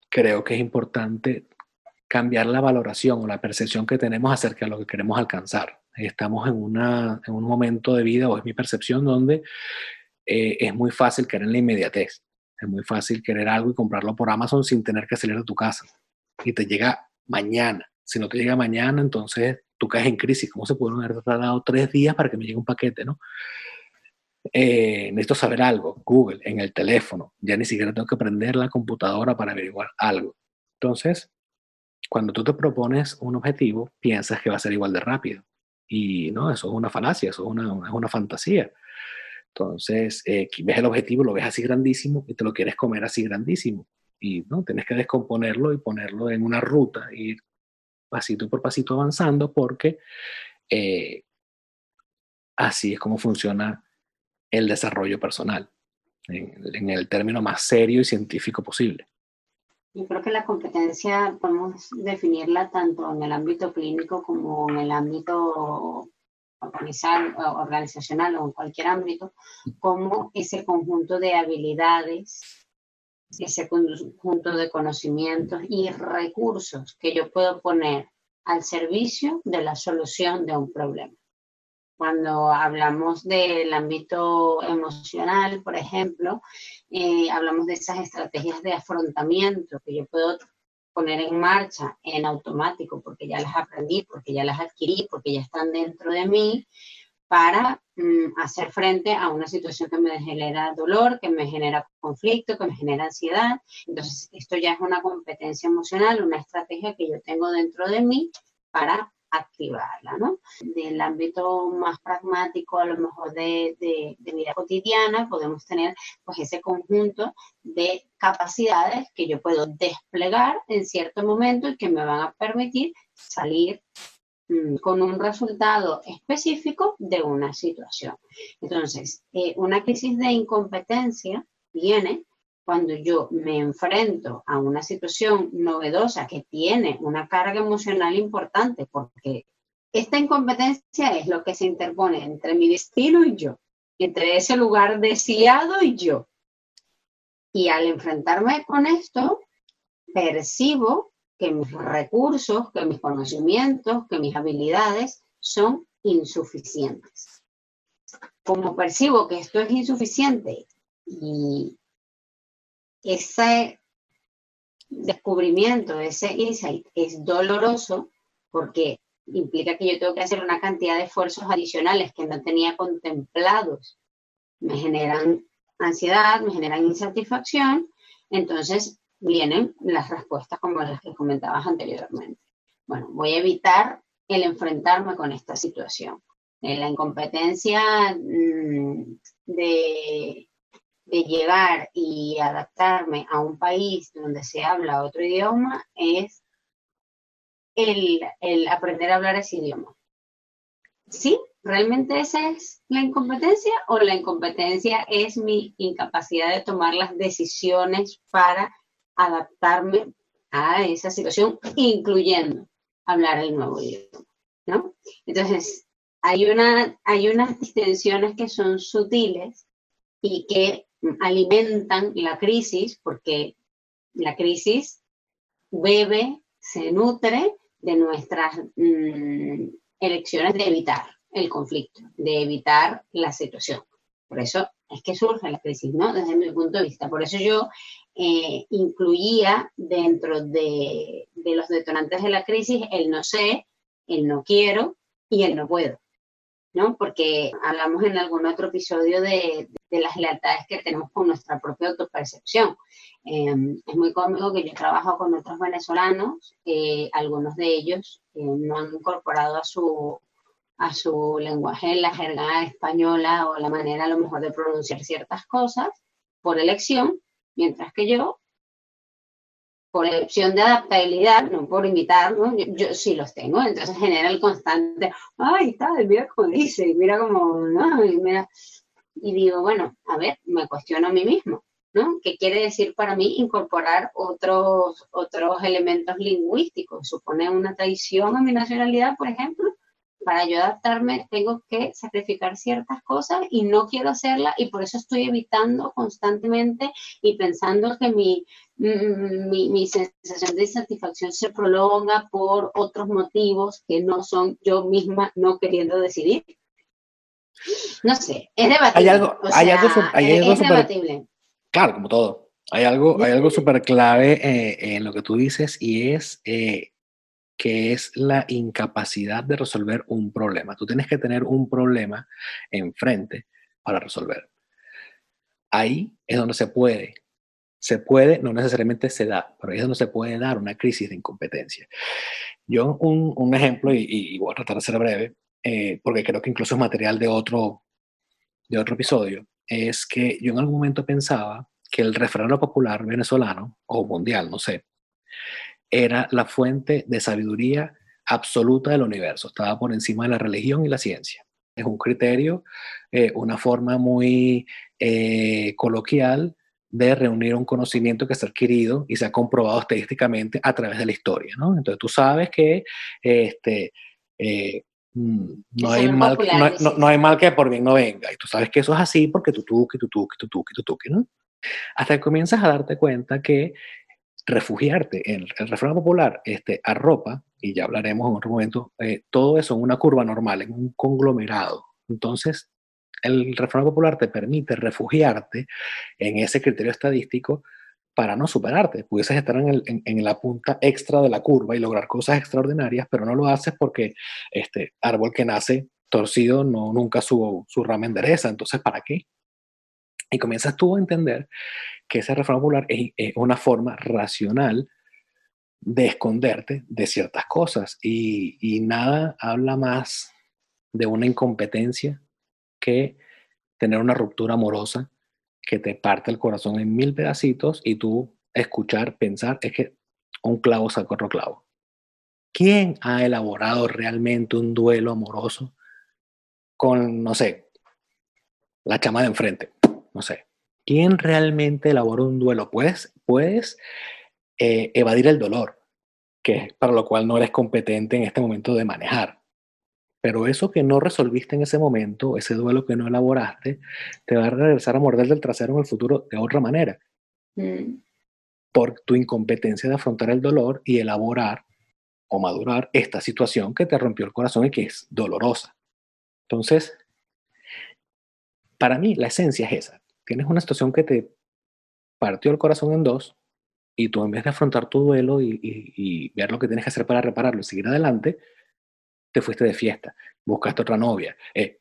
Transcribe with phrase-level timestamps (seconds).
[0.08, 1.46] Creo que es importante
[2.08, 6.48] cambiar la valoración o la percepción que tenemos acerca de lo que queremos alcanzar estamos
[6.48, 9.42] en, una, en un momento de vida, o es mi percepción, donde
[10.26, 12.22] eh, es muy fácil querer en la inmediatez.
[12.60, 15.54] Es muy fácil querer algo y comprarlo por Amazon sin tener que salir de tu
[15.54, 15.86] casa.
[16.44, 17.86] Y te llega mañana.
[18.04, 20.52] Si no te llega mañana, entonces tú caes en crisis.
[20.52, 23.18] ¿Cómo se puede haber tardado tres días para que me llegue un paquete, no?
[24.52, 26.02] Eh, necesito saber algo.
[26.04, 27.34] Google, en el teléfono.
[27.40, 30.36] Ya ni siquiera tengo que prender la computadora para averiguar algo.
[30.80, 31.30] Entonces,
[32.08, 35.42] cuando tú te propones un objetivo, piensas que va a ser igual de rápido.
[35.88, 38.70] Y no, eso es una falacia, eso es una, es una fantasía.
[39.48, 43.24] Entonces, eh, ves el objetivo, lo ves así grandísimo y te lo quieres comer así
[43.24, 43.86] grandísimo.
[44.20, 47.38] Y no, tienes que descomponerlo y ponerlo en una ruta, ir
[48.08, 49.98] pasito por pasito avanzando, porque
[50.70, 51.24] eh,
[52.56, 53.84] así es como funciona
[54.50, 55.70] el desarrollo personal,
[56.26, 59.06] en el término más serio y científico posible.
[59.94, 64.92] Yo creo que la competencia podemos definirla tanto en el ámbito clínico como en el
[64.92, 66.08] ámbito
[66.60, 69.32] organizacional o en cualquier ámbito,
[69.78, 72.57] como ese conjunto de habilidades,
[73.30, 78.08] ese conjunto de conocimientos y recursos que yo puedo poner
[78.44, 81.14] al servicio de la solución de un problema.
[81.96, 86.40] Cuando hablamos del ámbito emocional, por ejemplo,
[86.90, 90.38] eh, hablamos de esas estrategias de afrontamiento que yo puedo
[90.92, 95.40] poner en marcha en automático porque ya las aprendí, porque ya las adquirí, porque ya
[95.40, 96.66] están dentro de mí
[97.28, 102.56] para mm, hacer frente a una situación que me genera dolor, que me genera conflicto,
[102.56, 103.60] que me genera ansiedad.
[103.86, 108.30] Entonces, esto ya es una competencia emocional, una estrategia que yo tengo dentro de mí
[108.70, 110.38] para activarla, ¿no?
[110.60, 116.60] Del ámbito más pragmático, a lo mejor de, de, vida cotidiana, podemos tener pues ese
[116.62, 122.32] conjunto de capacidades que yo puedo desplegar en cierto momento y que me van a
[122.32, 123.82] permitir salir
[124.80, 128.16] con un resultado específico de una situación.
[128.60, 132.24] Entonces, eh, una crisis de incompetencia viene
[132.64, 139.46] cuando yo me enfrento a una situación novedosa que tiene una carga emocional importante, porque
[139.92, 143.58] esta incompetencia es lo que se interpone entre mi destino y yo,
[143.98, 146.28] entre ese lugar deseado y yo.
[147.52, 149.40] Y al enfrentarme con esto,
[150.12, 157.42] percibo que mis recursos, que mis conocimientos, que mis habilidades son insuficientes.
[158.44, 160.66] Como percibo que esto es insuficiente
[161.06, 161.78] y
[163.02, 163.78] ese
[164.88, 168.10] descubrimiento, ese insight es doloroso
[168.50, 172.76] porque implica que yo tengo que hacer una cantidad de esfuerzos adicionales que no tenía
[172.76, 173.98] contemplados.
[174.60, 175.46] Me generan
[175.78, 177.88] ansiedad, me generan insatisfacción,
[178.30, 182.40] entonces vienen las respuestas como las que comentabas anteriormente.
[182.86, 186.22] Bueno, voy a evitar el enfrentarme con esta situación.
[186.60, 187.80] La incompetencia
[188.14, 190.48] mm, de
[191.08, 196.42] de llegar y adaptarme a un país donde se habla otro idioma es
[197.74, 198.20] el,
[198.68, 199.94] aprender a hablar ese idioma.
[201.08, 201.40] ¿Sí?
[201.62, 208.20] ¿Realmente esa es la incompetencia o la incompetencia es mi incapacidad de tomar las decisiones
[208.30, 208.74] para
[209.18, 210.14] adaptarme
[210.50, 212.66] a esa situación, incluyendo
[213.04, 214.92] hablar el nuevo idioma?
[215.26, 215.86] Entonces,
[216.22, 219.66] hay, una, hay unas distinciones que son sutiles
[220.22, 220.86] y que
[221.20, 223.56] alimentan la crisis porque
[224.14, 225.02] la crisis
[225.70, 229.68] bebe, se nutre de nuestras mm,
[230.00, 233.82] elecciones de evitar el conflicto, de evitar la situación.
[234.26, 236.12] Por eso es que surge la crisis, ¿no?
[236.12, 237.08] Desde mi punto de vista.
[237.08, 237.68] Por eso yo
[238.20, 243.64] eh, incluía dentro de, los detonantes de la crisis el no sé,
[244.08, 244.96] el no quiero
[245.30, 246.00] y el no puedo,
[246.72, 246.96] ¿no?
[246.96, 252.76] Porque hablamos en algún otro episodio de, las lealtades que tenemos con nuestra propia autopercepción.
[253.24, 256.56] Em, es muy cómico que yo trabajo con otros venezolanos,
[257.12, 260.20] algunos de ellos eh, no han incorporado a su,
[260.76, 265.46] a su lenguaje la jerga española o la manera a lo mejor de pronunciar ciertas
[265.46, 265.88] cosas
[266.42, 267.20] por elección,
[267.58, 268.38] mientras que yo,
[269.90, 272.36] por elección de adaptabilidad, no por imitar,
[272.68, 277.66] Yo, sí los tengo, entonces genera el constante, ay, tal, mira cómo dice, mira cómo,
[279.16, 282.20] y digo, bueno, a ver, me cuestiono a mí mismo, ¿no?
[282.22, 287.08] ¿Qué quiere decir para mí incorporar otros, otros elementos lingüísticos?
[287.08, 289.74] ¿Supone una traición a mi nacionalidad, por ejemplo?
[290.24, 294.98] Para yo adaptarme tengo que sacrificar ciertas cosas y no quiero hacerlas y por eso
[294.98, 298.44] estoy evitando constantemente y pensando que mi,
[298.76, 304.84] mm, mi, mi, sensación de insatisfacción se prolonga por otros motivos que no son yo
[304.84, 306.44] misma no queriendo decidir.
[308.02, 308.92] No sé, es debatible.
[308.94, 311.26] Hay algo, hay algo, hay algo es debatible.
[311.70, 312.50] Claro, como todo.
[312.70, 316.92] Hay algo, hay algo súper clave eh, en lo que tú dices y es eh,
[317.58, 320.76] que es la incapacidad de resolver un problema.
[320.76, 322.26] Tú tienes que tener un problema
[322.70, 323.46] enfrente
[323.82, 324.48] para resolver.
[325.70, 327.14] Ahí es donde se puede.
[327.80, 331.08] Se puede, no necesariamente se da, pero ahí es donde se puede dar una crisis
[331.08, 331.88] de incompetencia.
[332.66, 336.76] Yo un, ejemplo, y, voy a tratar de ser breve, eh, porque creo que incluso
[336.76, 337.82] es material de otro,
[338.68, 343.78] de otro episodio, es que yo en algún momento pensaba que el refrán popular venezolano,
[343.86, 344.84] o mundial, no sé,
[345.90, 347.94] era la fuente de sabiduría
[348.26, 351.44] absoluta del universo, estaba por encima de la religión y la ciencia.
[351.74, 352.64] Es un criterio,
[353.10, 354.66] eh, una forma muy
[354.98, 356.56] eh, coloquial
[356.90, 360.98] de reunir un conocimiento que se ha adquirido y se ha comprobado estadísticamente a través
[360.98, 361.76] de la historia, ¿no?
[361.76, 362.82] Entonces tú sabes que
[363.22, 363.92] este,
[364.38, 364.82] eh,
[365.14, 366.38] mm, no, hay mal,
[366.98, 369.28] no, hay mal que por bien no venga, y tú sabes que eso es así
[369.28, 371.26] porque tú tú, que tú tú, que tú tú, que tú tú, ¿no?
[371.96, 373.74] Hasta que comienzas a darte cuenta que
[374.48, 379.58] refugiarte en el refrán popular este, arropa, y ya hablaremos en otro momento, eh, todo
[379.58, 381.84] eso en una curva normal, en un conglomerado.
[382.08, 382.70] Entonces,
[383.22, 385.66] el refrán popular te permite refugiarte
[386.18, 387.62] en ese criterio estadístico
[388.14, 389.04] para no superarte.
[389.04, 393.26] Pudieses estar en, en, la punta extra de la curva y lograr cosas extraordinarias, pero
[393.26, 394.14] no lo haces porque
[394.50, 398.48] este árbol que nace torcido no, nunca su, su rama endereza.
[398.48, 399.26] Entonces, ¿para qué?
[400.30, 401.48] Y comienzas tú a entender
[402.08, 404.88] que esa reforma popular es, una forma racional
[405.80, 407.98] de esconderte de ciertas cosas.
[408.02, 410.32] Y, nada habla más
[410.92, 412.22] de una incompetencia
[412.80, 413.18] que
[413.76, 415.10] tener una ruptura amorosa
[415.60, 419.96] que te parte el corazón en mil pedacitos y tú escuchar, pensar, es que
[420.42, 421.66] un clavo saca otro clavo.
[422.52, 425.74] ¿Quién ha elaborado realmente un duelo amoroso
[426.76, 427.68] con, no sé,
[428.84, 429.72] la chama de enfrente?
[430.14, 430.47] No sé.
[430.88, 432.70] ¿Quién realmente elabora un duelo?
[432.70, 433.76] Puedes, puedes
[434.58, 435.78] eh, evadir el dolor,
[436.42, 439.42] que es para lo cual no eres competente en este momento de manejar.
[440.22, 443.80] Pero eso que no resolviste en ese momento, ese duelo que no elaboraste,
[444.24, 446.98] te va a regresar a morder del trasero en el futuro de otra manera.
[447.54, 447.96] Mm.
[448.72, 451.66] Por tu incompetencia de afrontar el dolor y elaborar
[452.28, 455.76] o madurar esta situación que te rompió el corazón y que es dolorosa.
[456.48, 456.96] Entonces,
[458.78, 461.34] para mí la esencia es esa tienes una situación que te
[462.18, 463.34] partió el corazón en dos
[463.96, 467.06] y tú en vez de afrontar tu duelo y, ver lo que tienes que hacer
[467.06, 468.38] para repararlo y seguir adelante,
[469.32, 470.14] te fuiste de fiesta,
[470.44, 471.34] buscaste otra novia.
[471.54, 471.80] Eh,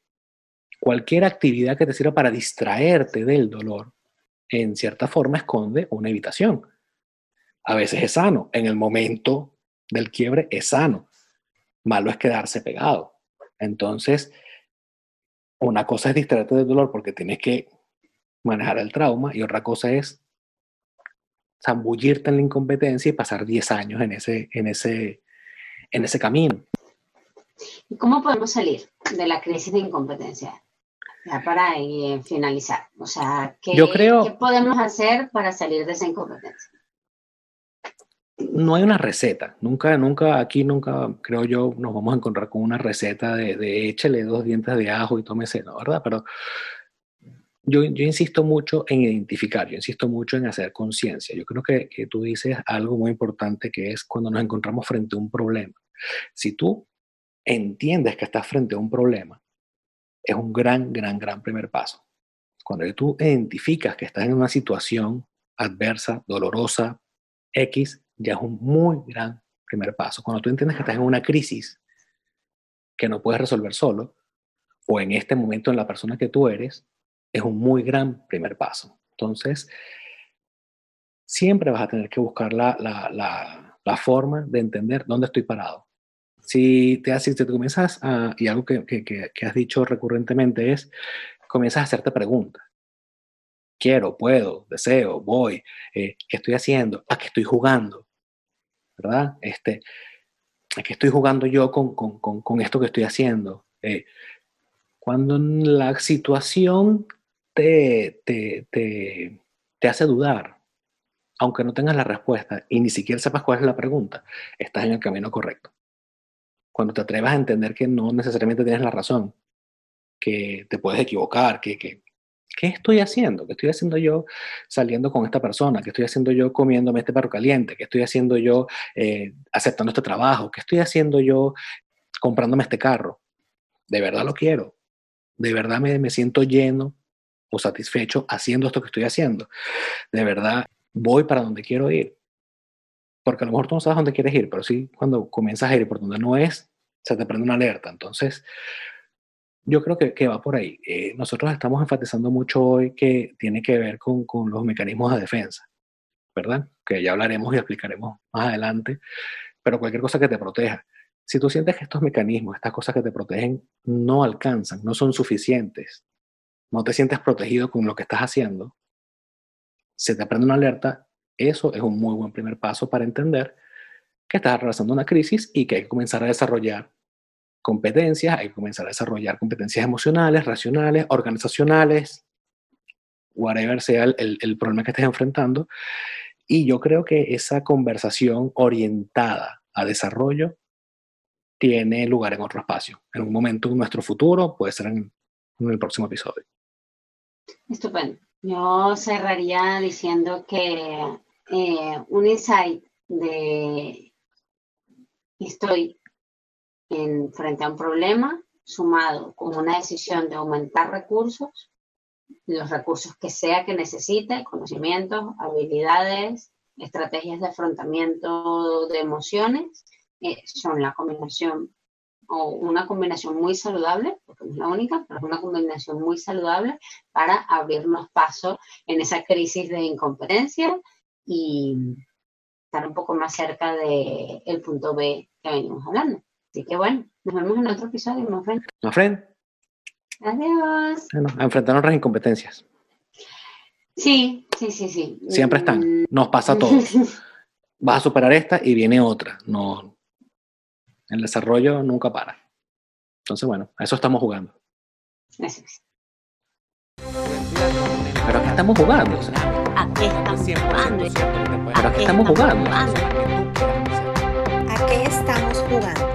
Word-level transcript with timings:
cualquier 0.80 1.26
actividad 1.26 1.78
que 1.78 1.86
te 1.86 1.92
sirva 1.92 2.14
para 2.14 2.32
distraerte 2.32 3.26
del 3.26 3.50
dolor, 3.50 3.94
en 4.48 4.78
cierta 4.78 5.08
forma 5.08 5.40
esconde 5.40 5.88
una 5.92 6.10
evitación. 6.10 6.62
A 7.66 7.76
veces 7.76 8.02
es 8.02 8.14
sano, 8.14 8.50
en 8.54 8.66
el 8.66 8.78
momento 8.78 9.58
del 9.92 10.10
quiebre 10.10 10.48
es 10.50 10.70
sano. 10.70 11.10
Malo 11.84 12.10
es 12.10 12.18
quedarse 12.18 12.62
pegado. 12.62 13.14
Entonces, 13.60 14.32
una 15.60 15.86
cosa 15.86 16.10
es 16.10 16.16
distraerte 16.16 16.56
del 16.56 16.68
dolor 16.68 16.92
porque 16.92 17.12
tienes 17.12 17.40
que 17.40 17.68
manejar 18.48 18.80
el 18.80 18.92
trauma 18.92 19.36
y 19.36 19.44
otra 19.44 19.64
cosa 19.64 19.92
es 19.92 20.22
zambullirte 21.64 22.30
en 22.30 22.38
la 22.38 22.42
incompetencia 22.42 23.10
y 23.10 23.14
pasar 23.14 23.46
10 23.46 23.72
años 23.72 24.02
en 24.02 24.12
ese, 24.14 24.50
en 24.52 24.68
ese, 24.68 25.22
en 25.92 26.06
ese 26.06 26.20
camino. 26.20 26.64
¿Cómo 27.98 28.22
podemos 28.22 28.52
salir 28.52 28.90
de 29.16 29.28
la 29.28 29.42
crisis 29.42 29.74
de 29.74 29.80
incompetencia? 29.80 30.64
Ya 31.26 31.42
para 31.44 31.74
finalizar. 32.24 32.88
O 32.98 33.06
sea, 33.06 33.58
¿qué, 33.62 33.72
¿qué 33.74 34.36
podemos 34.40 34.78
hacer 34.78 35.30
para 35.32 35.52
salir 35.52 35.86
de 35.86 35.92
esa 35.92 36.08
incompetencia? 36.08 36.72
No 38.38 38.76
hay 38.76 38.84
una 38.84 38.98
receta. 38.98 39.58
Nunca, 39.62 39.98
nunca, 39.98 40.40
aquí 40.40 40.64
nunca, 40.64 41.12
creo 41.22 41.44
yo, 41.44 41.74
nos 41.78 41.94
vamos 41.94 42.14
a 42.14 42.18
encontrar 42.18 42.50
con 42.50 42.62
una 42.62 42.78
receta 42.78 43.36
de, 43.36 43.58
de 43.58 43.90
échele 43.90 44.24
dos 44.24 44.44
dientes 44.44 44.78
de 44.78 44.92
ajo 44.92 45.18
y 45.18 45.24
tómese, 45.24 45.64
¿no? 45.64 45.76
¿Verdad? 45.78 46.02
Pero 46.04 46.24
yo, 47.70 47.84
insisto 47.84 48.46
mucho 48.46 48.86
en 48.88 49.02
identificar, 49.02 49.68
yo 49.68 49.76
insisto 49.76 50.08
mucho 50.08 50.38
en 50.38 50.48
hacer 50.48 50.72
conciencia. 50.72 51.36
Yo 51.36 51.44
creo 51.44 51.62
que, 51.62 51.90
que 51.90 52.08
tú 52.08 52.22
dices 52.22 52.58
algo 52.66 52.98
muy 52.98 53.12
importante 53.12 53.70
que 53.70 53.92
es 53.92 54.06
cuando 54.06 54.32
nos 54.32 54.42
encontramos 54.42 54.88
frente 54.88 55.18
a 55.18 55.20
un 55.20 55.30
problema. 55.30 55.74
Si 56.34 56.54
tú 56.54 56.88
entiendes 57.44 58.16
que 58.16 58.24
estás 58.24 58.48
frente 58.48 58.76
a 58.76 58.78
un 58.78 58.90
problema, 58.90 59.42
es 60.24 60.36
un 60.36 60.54
gran, 60.54 60.94
gran, 60.94 61.20
gran 61.20 61.44
primer 61.44 61.70
paso. 61.70 62.06
Cuando 62.64 62.94
tú 62.94 63.18
identificas 63.20 63.98
que 63.98 64.06
estás 64.06 64.26
en 64.26 64.34
una 64.34 64.48
situación 64.48 65.26
adversa, 65.58 66.24
dolorosa, 66.26 67.02
X, 67.52 68.02
ya 68.16 68.34
es 68.34 68.40
un 68.42 68.58
muy 68.62 68.98
gran 69.08 69.42
primer 69.66 69.94
paso. 69.96 70.24
Cuando 70.24 70.42
tú 70.42 70.50
entiendes 70.50 70.78
que 70.78 70.84
estás 70.84 70.96
en 70.96 71.02
una 71.02 71.22
crisis 71.22 71.82
que 72.98 73.10
no 73.10 73.22
puedes 73.22 73.42
resolver 73.42 73.74
solo, 73.74 74.16
o 74.88 75.02
en 75.02 75.12
este 75.12 75.36
momento 75.36 75.70
en 75.70 75.78
la 75.78 75.86
persona 75.86 76.18
que 76.18 76.30
tú 76.30 76.48
eres, 76.48 76.88
es 77.38 77.44
un 77.44 77.58
muy 77.58 77.84
gran 77.84 78.26
primer 78.28 78.58
paso. 78.58 79.00
Entonces, 79.12 79.68
siempre 81.26 81.72
vas 81.72 81.82
a 81.82 81.88
tener 81.88 82.10
que 82.10 82.20
buscar 82.20 82.54
la, 82.54 82.78
la, 82.80 83.10
la, 83.12 83.98
forma 83.98 84.46
de 84.48 84.60
entender 84.60 85.06
dónde 85.06 85.26
estoy 85.26 85.44
parado. 85.44 85.88
Si 86.42 86.98
te, 86.98 87.12
haces, 87.12 87.36
te 87.36 87.46
comienzas 87.46 88.00
a, 88.02 88.36
y 88.38 88.48
algo 88.48 88.64
que, 88.64 88.86
que, 88.86 89.04
que, 89.04 89.46
has 89.46 89.54
dicho 89.54 89.84
recurrentemente 89.86 90.72
es, 90.72 90.90
comienzas 91.48 91.82
a 91.82 91.84
hacerte 91.84 92.12
preguntas. 92.12 92.64
Quiero, 93.80 94.18
puedo, 94.18 94.66
deseo, 94.70 95.22
voy, 95.22 95.64
eh, 95.94 96.16
¿qué 96.28 96.38
estoy 96.38 96.54
haciendo? 96.54 97.04
¿A 97.10 97.18
qué 97.18 97.28
estoy 97.28 97.44
jugando? 97.44 98.08
¿Verdad? 98.98 99.38
Este, 99.42 99.82
¿A 100.78 100.84
qué 100.84 100.94
estoy 100.94 101.10
jugando 101.10 101.46
yo 101.46 101.72
con, 101.72 101.96
con, 101.96 102.20
con, 102.20 102.42
con 102.42 102.62
esto 102.62 102.80
que 102.80 102.88
estoy 102.88 103.04
haciendo? 103.04 103.66
Eh, 103.82 104.06
cuando 105.00 105.38
la 105.40 105.98
situación 106.00 107.08
te, 107.58 108.22
te, 108.24 108.68
te, 108.70 109.40
te 109.80 109.88
hace 109.88 110.06
dudar, 110.06 110.60
aunque 111.40 111.64
no 111.64 111.74
tengas 111.74 111.96
la 111.96 112.04
respuesta 112.04 112.68
y 112.70 112.80
ni 112.80 112.92
siquiera 112.92 113.20
sepas 113.20 113.42
cuál 113.42 113.60
es 113.60 113.66
la 113.66 113.76
pregunta, 113.76 114.24
estás 114.60 114.86
en 114.86 114.92
el 114.92 115.00
camino 115.00 115.32
correcto. 115.32 115.74
Cuando 116.72 116.94
te 116.94 117.02
atrevas 117.02 117.32
a 117.32 117.36
entender 117.36 117.74
que 117.74 117.88
no 117.88 118.12
necesariamente 118.12 118.64
tienes 118.64 118.84
la 118.84 118.92
razón, 118.92 119.34
que 120.20 120.68
te 120.70 120.78
puedes 120.78 121.02
equivocar, 121.02 121.60
que, 121.60 121.80
que 121.80 122.04
¿qué 122.56 122.68
estoy 122.68 123.00
haciendo? 123.00 123.48
¿Qué 123.48 123.54
estoy 123.54 123.70
haciendo 123.70 123.98
yo 123.98 124.26
saliendo 124.68 125.12
con 125.12 125.26
esta 125.26 125.42
persona? 125.42 125.82
¿Qué 125.82 125.90
estoy 125.90 126.06
haciendo 126.06 126.32
yo 126.32 126.54
comiéndome 126.54 127.00
este 127.00 127.12
perro 127.12 127.30
caliente? 127.30 127.76
¿Qué 127.76 127.86
estoy 127.86 128.04
haciendo 128.04 128.38
yo 128.38 128.68
eh, 128.94 129.34
aceptando 129.52 129.90
este 129.90 130.04
trabajo? 130.04 130.52
¿Qué 130.52 130.60
estoy 130.60 130.78
haciendo 130.78 131.20
yo 131.20 131.56
comprándome 132.22 132.62
este 132.62 132.78
carro? 132.78 133.20
¿De 133.88 134.00
verdad 134.00 134.24
lo 134.26 134.36
quiero? 134.36 134.76
¿De 135.38 135.54
verdad 135.54 135.80
me, 135.80 135.98
me 135.98 136.12
siento 136.12 136.44
lleno 136.44 136.94
o 137.50 137.60
satisfecho 137.60 138.26
haciendo 138.30 138.68
esto 138.68 138.82
que 138.82 138.88
estoy 138.88 139.04
haciendo. 139.04 139.50
De 140.12 140.24
verdad, 140.24 140.66
voy 140.94 141.24
para 141.24 141.42
donde 141.42 141.62
quiero 141.62 141.92
ir. 141.92 142.18
Porque 143.24 143.44
a 143.44 143.46
lo 143.46 143.52
mejor 143.52 143.68
tú 143.68 143.76
no 143.76 143.82
sabes 143.82 143.98
dónde 143.98 144.14
quieres 144.14 144.34
ir, 144.34 144.50
pero 144.50 144.64
sí 144.64 144.90
cuando 144.96 145.30
comienzas 145.30 145.72
a 145.72 145.76
ir 145.76 145.88
por 145.88 146.00
donde 146.00 146.18
no 146.18 146.38
es, 146.38 146.70
se 147.04 147.16
te 147.16 147.26
prende 147.26 147.44
una 147.44 147.56
alerta. 147.56 147.90
Entonces, 147.90 148.44
yo 149.64 149.84
creo 149.84 149.98
que, 149.98 150.14
que 150.14 150.28
va 150.28 150.42
por 150.42 150.56
ahí. 150.56 150.80
Eh, 150.86 151.14
nosotros 151.16 151.52
estamos 151.52 151.82
enfatizando 151.82 152.32
mucho 152.32 152.64
hoy 152.64 152.96
que 152.96 153.36
tiene 153.38 153.62
que 153.62 153.78
ver 153.78 153.98
con, 153.98 154.26
con 154.26 154.50
los 154.50 154.64
mecanismos 154.64 155.14
de 155.14 155.20
defensa, 155.20 155.70
¿verdad? 156.34 156.70
Que 156.86 157.04
ya 157.04 157.12
hablaremos 157.12 157.54
y 157.54 157.58
explicaremos 157.58 158.18
más 158.32 158.48
adelante, 158.48 159.00
pero 159.62 159.80
cualquier 159.80 160.02
cosa 160.02 160.20
que 160.20 160.30
te 160.30 160.38
proteja. 160.38 160.86
Si 161.26 161.40
tú 161.40 161.50
sientes 161.50 161.76
que 161.76 161.84
estos 161.84 162.02
mecanismos, 162.02 162.56
estas 162.56 162.72
cosas 162.72 162.96
que 162.96 163.02
te 163.02 163.12
protegen, 163.12 163.62
no 163.84 164.24
alcanzan, 164.24 164.80
no 164.86 164.94
son 164.94 165.12
suficientes, 165.12 166.06
no 166.72 166.84
te 166.84 166.94
sientes 166.94 167.20
protegido 167.20 167.72
con 167.72 167.86
lo 167.86 167.96
que 167.96 168.04
estás 168.04 168.20
haciendo, 168.20 168.76
se 169.96 170.16
te 170.16 170.26
prende 170.26 170.46
una 170.46 170.56
alerta, 170.56 171.08
eso 171.38 171.74
es 171.74 171.82
un 171.82 172.00
muy 172.00 172.16
buen 172.16 172.32
primer 172.32 172.60
paso 172.60 172.90
para 172.90 173.04
entender 173.04 173.56
que 174.28 174.38
estás 174.38 174.56
atravesando 174.56 174.94
una 174.94 175.06
crisis 175.06 175.50
y 175.54 175.66
que 175.66 175.76
hay 175.76 175.84
que 175.84 175.90
comenzar 175.90 176.24
a 176.24 176.28
desarrollar 176.28 176.92
competencias, 177.62 178.38
hay 178.38 178.50
que 178.50 178.56
comenzar 178.56 178.86
a 178.86 178.90
desarrollar 178.90 179.40
competencias 179.40 179.84
emocionales, 179.84 180.46
racionales, 180.46 181.06
organizacionales, 181.10 182.26
whatever 183.34 183.82
sea 183.82 184.04
el, 184.06 184.38
el 184.42 184.58
problema 184.58 184.84
que 184.84 184.92
estés 184.92 185.06
enfrentando. 185.06 185.68
Y 186.48 186.66
yo 186.66 186.80
creo 186.80 187.04
que 187.04 187.36
esa 187.36 187.64
conversación 187.64 188.52
orientada 188.56 189.62
a 189.74 189.86
desarrollo 189.86 190.58
tiene 191.60 192.08
lugar 192.08 192.34
en 192.34 192.42
otro 192.42 192.60
espacio. 192.60 193.02
En 193.14 193.24
un 193.24 193.34
momento 193.34 193.70
en 193.70 193.78
nuestro 193.78 194.02
futuro, 194.02 194.56
puede 194.56 194.72
ser 194.72 194.88
en, 194.88 195.12
en 195.60 195.70
el 195.70 195.80
próximo 195.80 196.08
episodio. 196.08 196.46
Estupendo. 197.70 198.20
Yo 198.42 198.96
cerraría 198.96 199.80
diciendo 199.80 200.46
que 200.48 201.20
eh, 201.50 202.04
un 202.08 202.28
insight 202.28 202.84
de 203.08 204.14
estoy 205.40 206.00
en, 206.90 207.32
frente 207.34 207.64
a 207.64 207.70
un 207.70 207.78
problema 207.78 208.42
sumado 208.64 209.34
con 209.34 209.56
una 209.56 209.78
decisión 209.78 210.30
de 210.30 210.36
aumentar 210.36 210.92
recursos, 210.92 211.72
los 212.46 212.70
recursos 212.70 213.16
que 213.16 213.30
sea 213.30 213.66
que 213.66 213.74
necesite, 213.74 214.44
conocimientos, 214.44 215.24
habilidades, 215.40 216.52
estrategias 216.76 217.40
de 217.40 217.48
afrontamiento 217.48 218.88
de 218.88 219.00
emociones, 219.00 219.86
eh, 220.20 220.42
son 220.46 220.82
la 220.82 220.94
combinación 220.94 221.74
o 222.28 222.50
una 222.50 222.86
combinación 222.88 223.38
muy 223.38 223.56
saludable, 223.56 224.18
porque 224.26 224.46
no 224.46 224.52
es 224.52 224.58
la 224.58 224.68
única, 224.68 225.06
pero 225.08 225.20
es 225.20 225.24
una 225.24 225.42
combinación 225.42 226.02
muy 226.02 226.18
saludable 226.18 226.78
para 227.12 227.36
abrirnos 227.36 228.10
paso 228.12 228.60
en 228.86 229.02
esa 229.02 229.24
crisis 229.24 229.70
de 229.70 229.80
incompetencia 229.80 230.80
y 231.26 231.96
estar 232.66 232.88
un 232.88 232.94
poco 232.94 233.16
más 233.16 233.34
cerca 233.34 233.76
del 233.76 234.42
el 234.46 234.62
punto 234.62 234.94
B 234.94 235.30
que 235.42 235.50
venimos 235.50 235.86
hablando. 235.88 236.22
Así 236.52 236.64
que 236.64 236.76
bueno, 236.76 237.06
nos 237.24 237.36
vemos 237.36 237.58
en 237.58 237.68
otro 237.68 237.88
episodio, 237.88 238.30
my 238.30 238.44
friend. 238.44 238.64
My 238.84 238.92
friend. 238.92 239.24
Adiós. 240.22 241.08
Bueno, 241.14 241.30
a 241.38 241.44
enfrentar 241.44 241.76
nuestras 241.76 241.96
incompetencias. 241.96 242.66
Sí, 243.96 244.48
sí, 244.58 244.72
sí, 244.72 244.90
sí. 244.90 245.20
Siempre 245.30 245.60
están. 245.60 246.06
Nos 246.10 246.28
pasa 246.30 246.54
a 246.54 246.58
todos. 246.58 246.94
Vas 247.80 247.98
a 247.98 248.02
superar 248.02 248.34
esta 248.34 248.60
y 248.64 248.74
viene 248.74 249.00
otra. 249.00 249.38
No, 249.46 249.97
el 251.10 251.22
desarrollo 251.22 251.84
nunca 251.84 252.12
para. 252.12 252.38
Entonces, 253.26 253.48
bueno, 253.48 253.70
a 253.78 253.84
eso 253.84 253.96
estamos 253.96 254.20
jugando. 254.20 254.54
Eso 255.40 255.62
es. 255.64 255.82
Pero 258.26 258.40
aquí 258.40 258.50
estamos 258.50 258.78
jugando. 258.78 259.20
O 259.20 259.24
sea, 259.24 259.64
¿A 259.78 259.94
qué 259.94 260.08
estamos 260.08 260.46
jugando? 260.60 261.06
pero 261.76 261.90
aquí 261.90 262.00
estamos 262.02 262.28
jugando. 262.28 262.72
¿A 264.70 264.86
qué 264.88 265.04
estamos 265.04 265.58
jugando? 265.70 266.07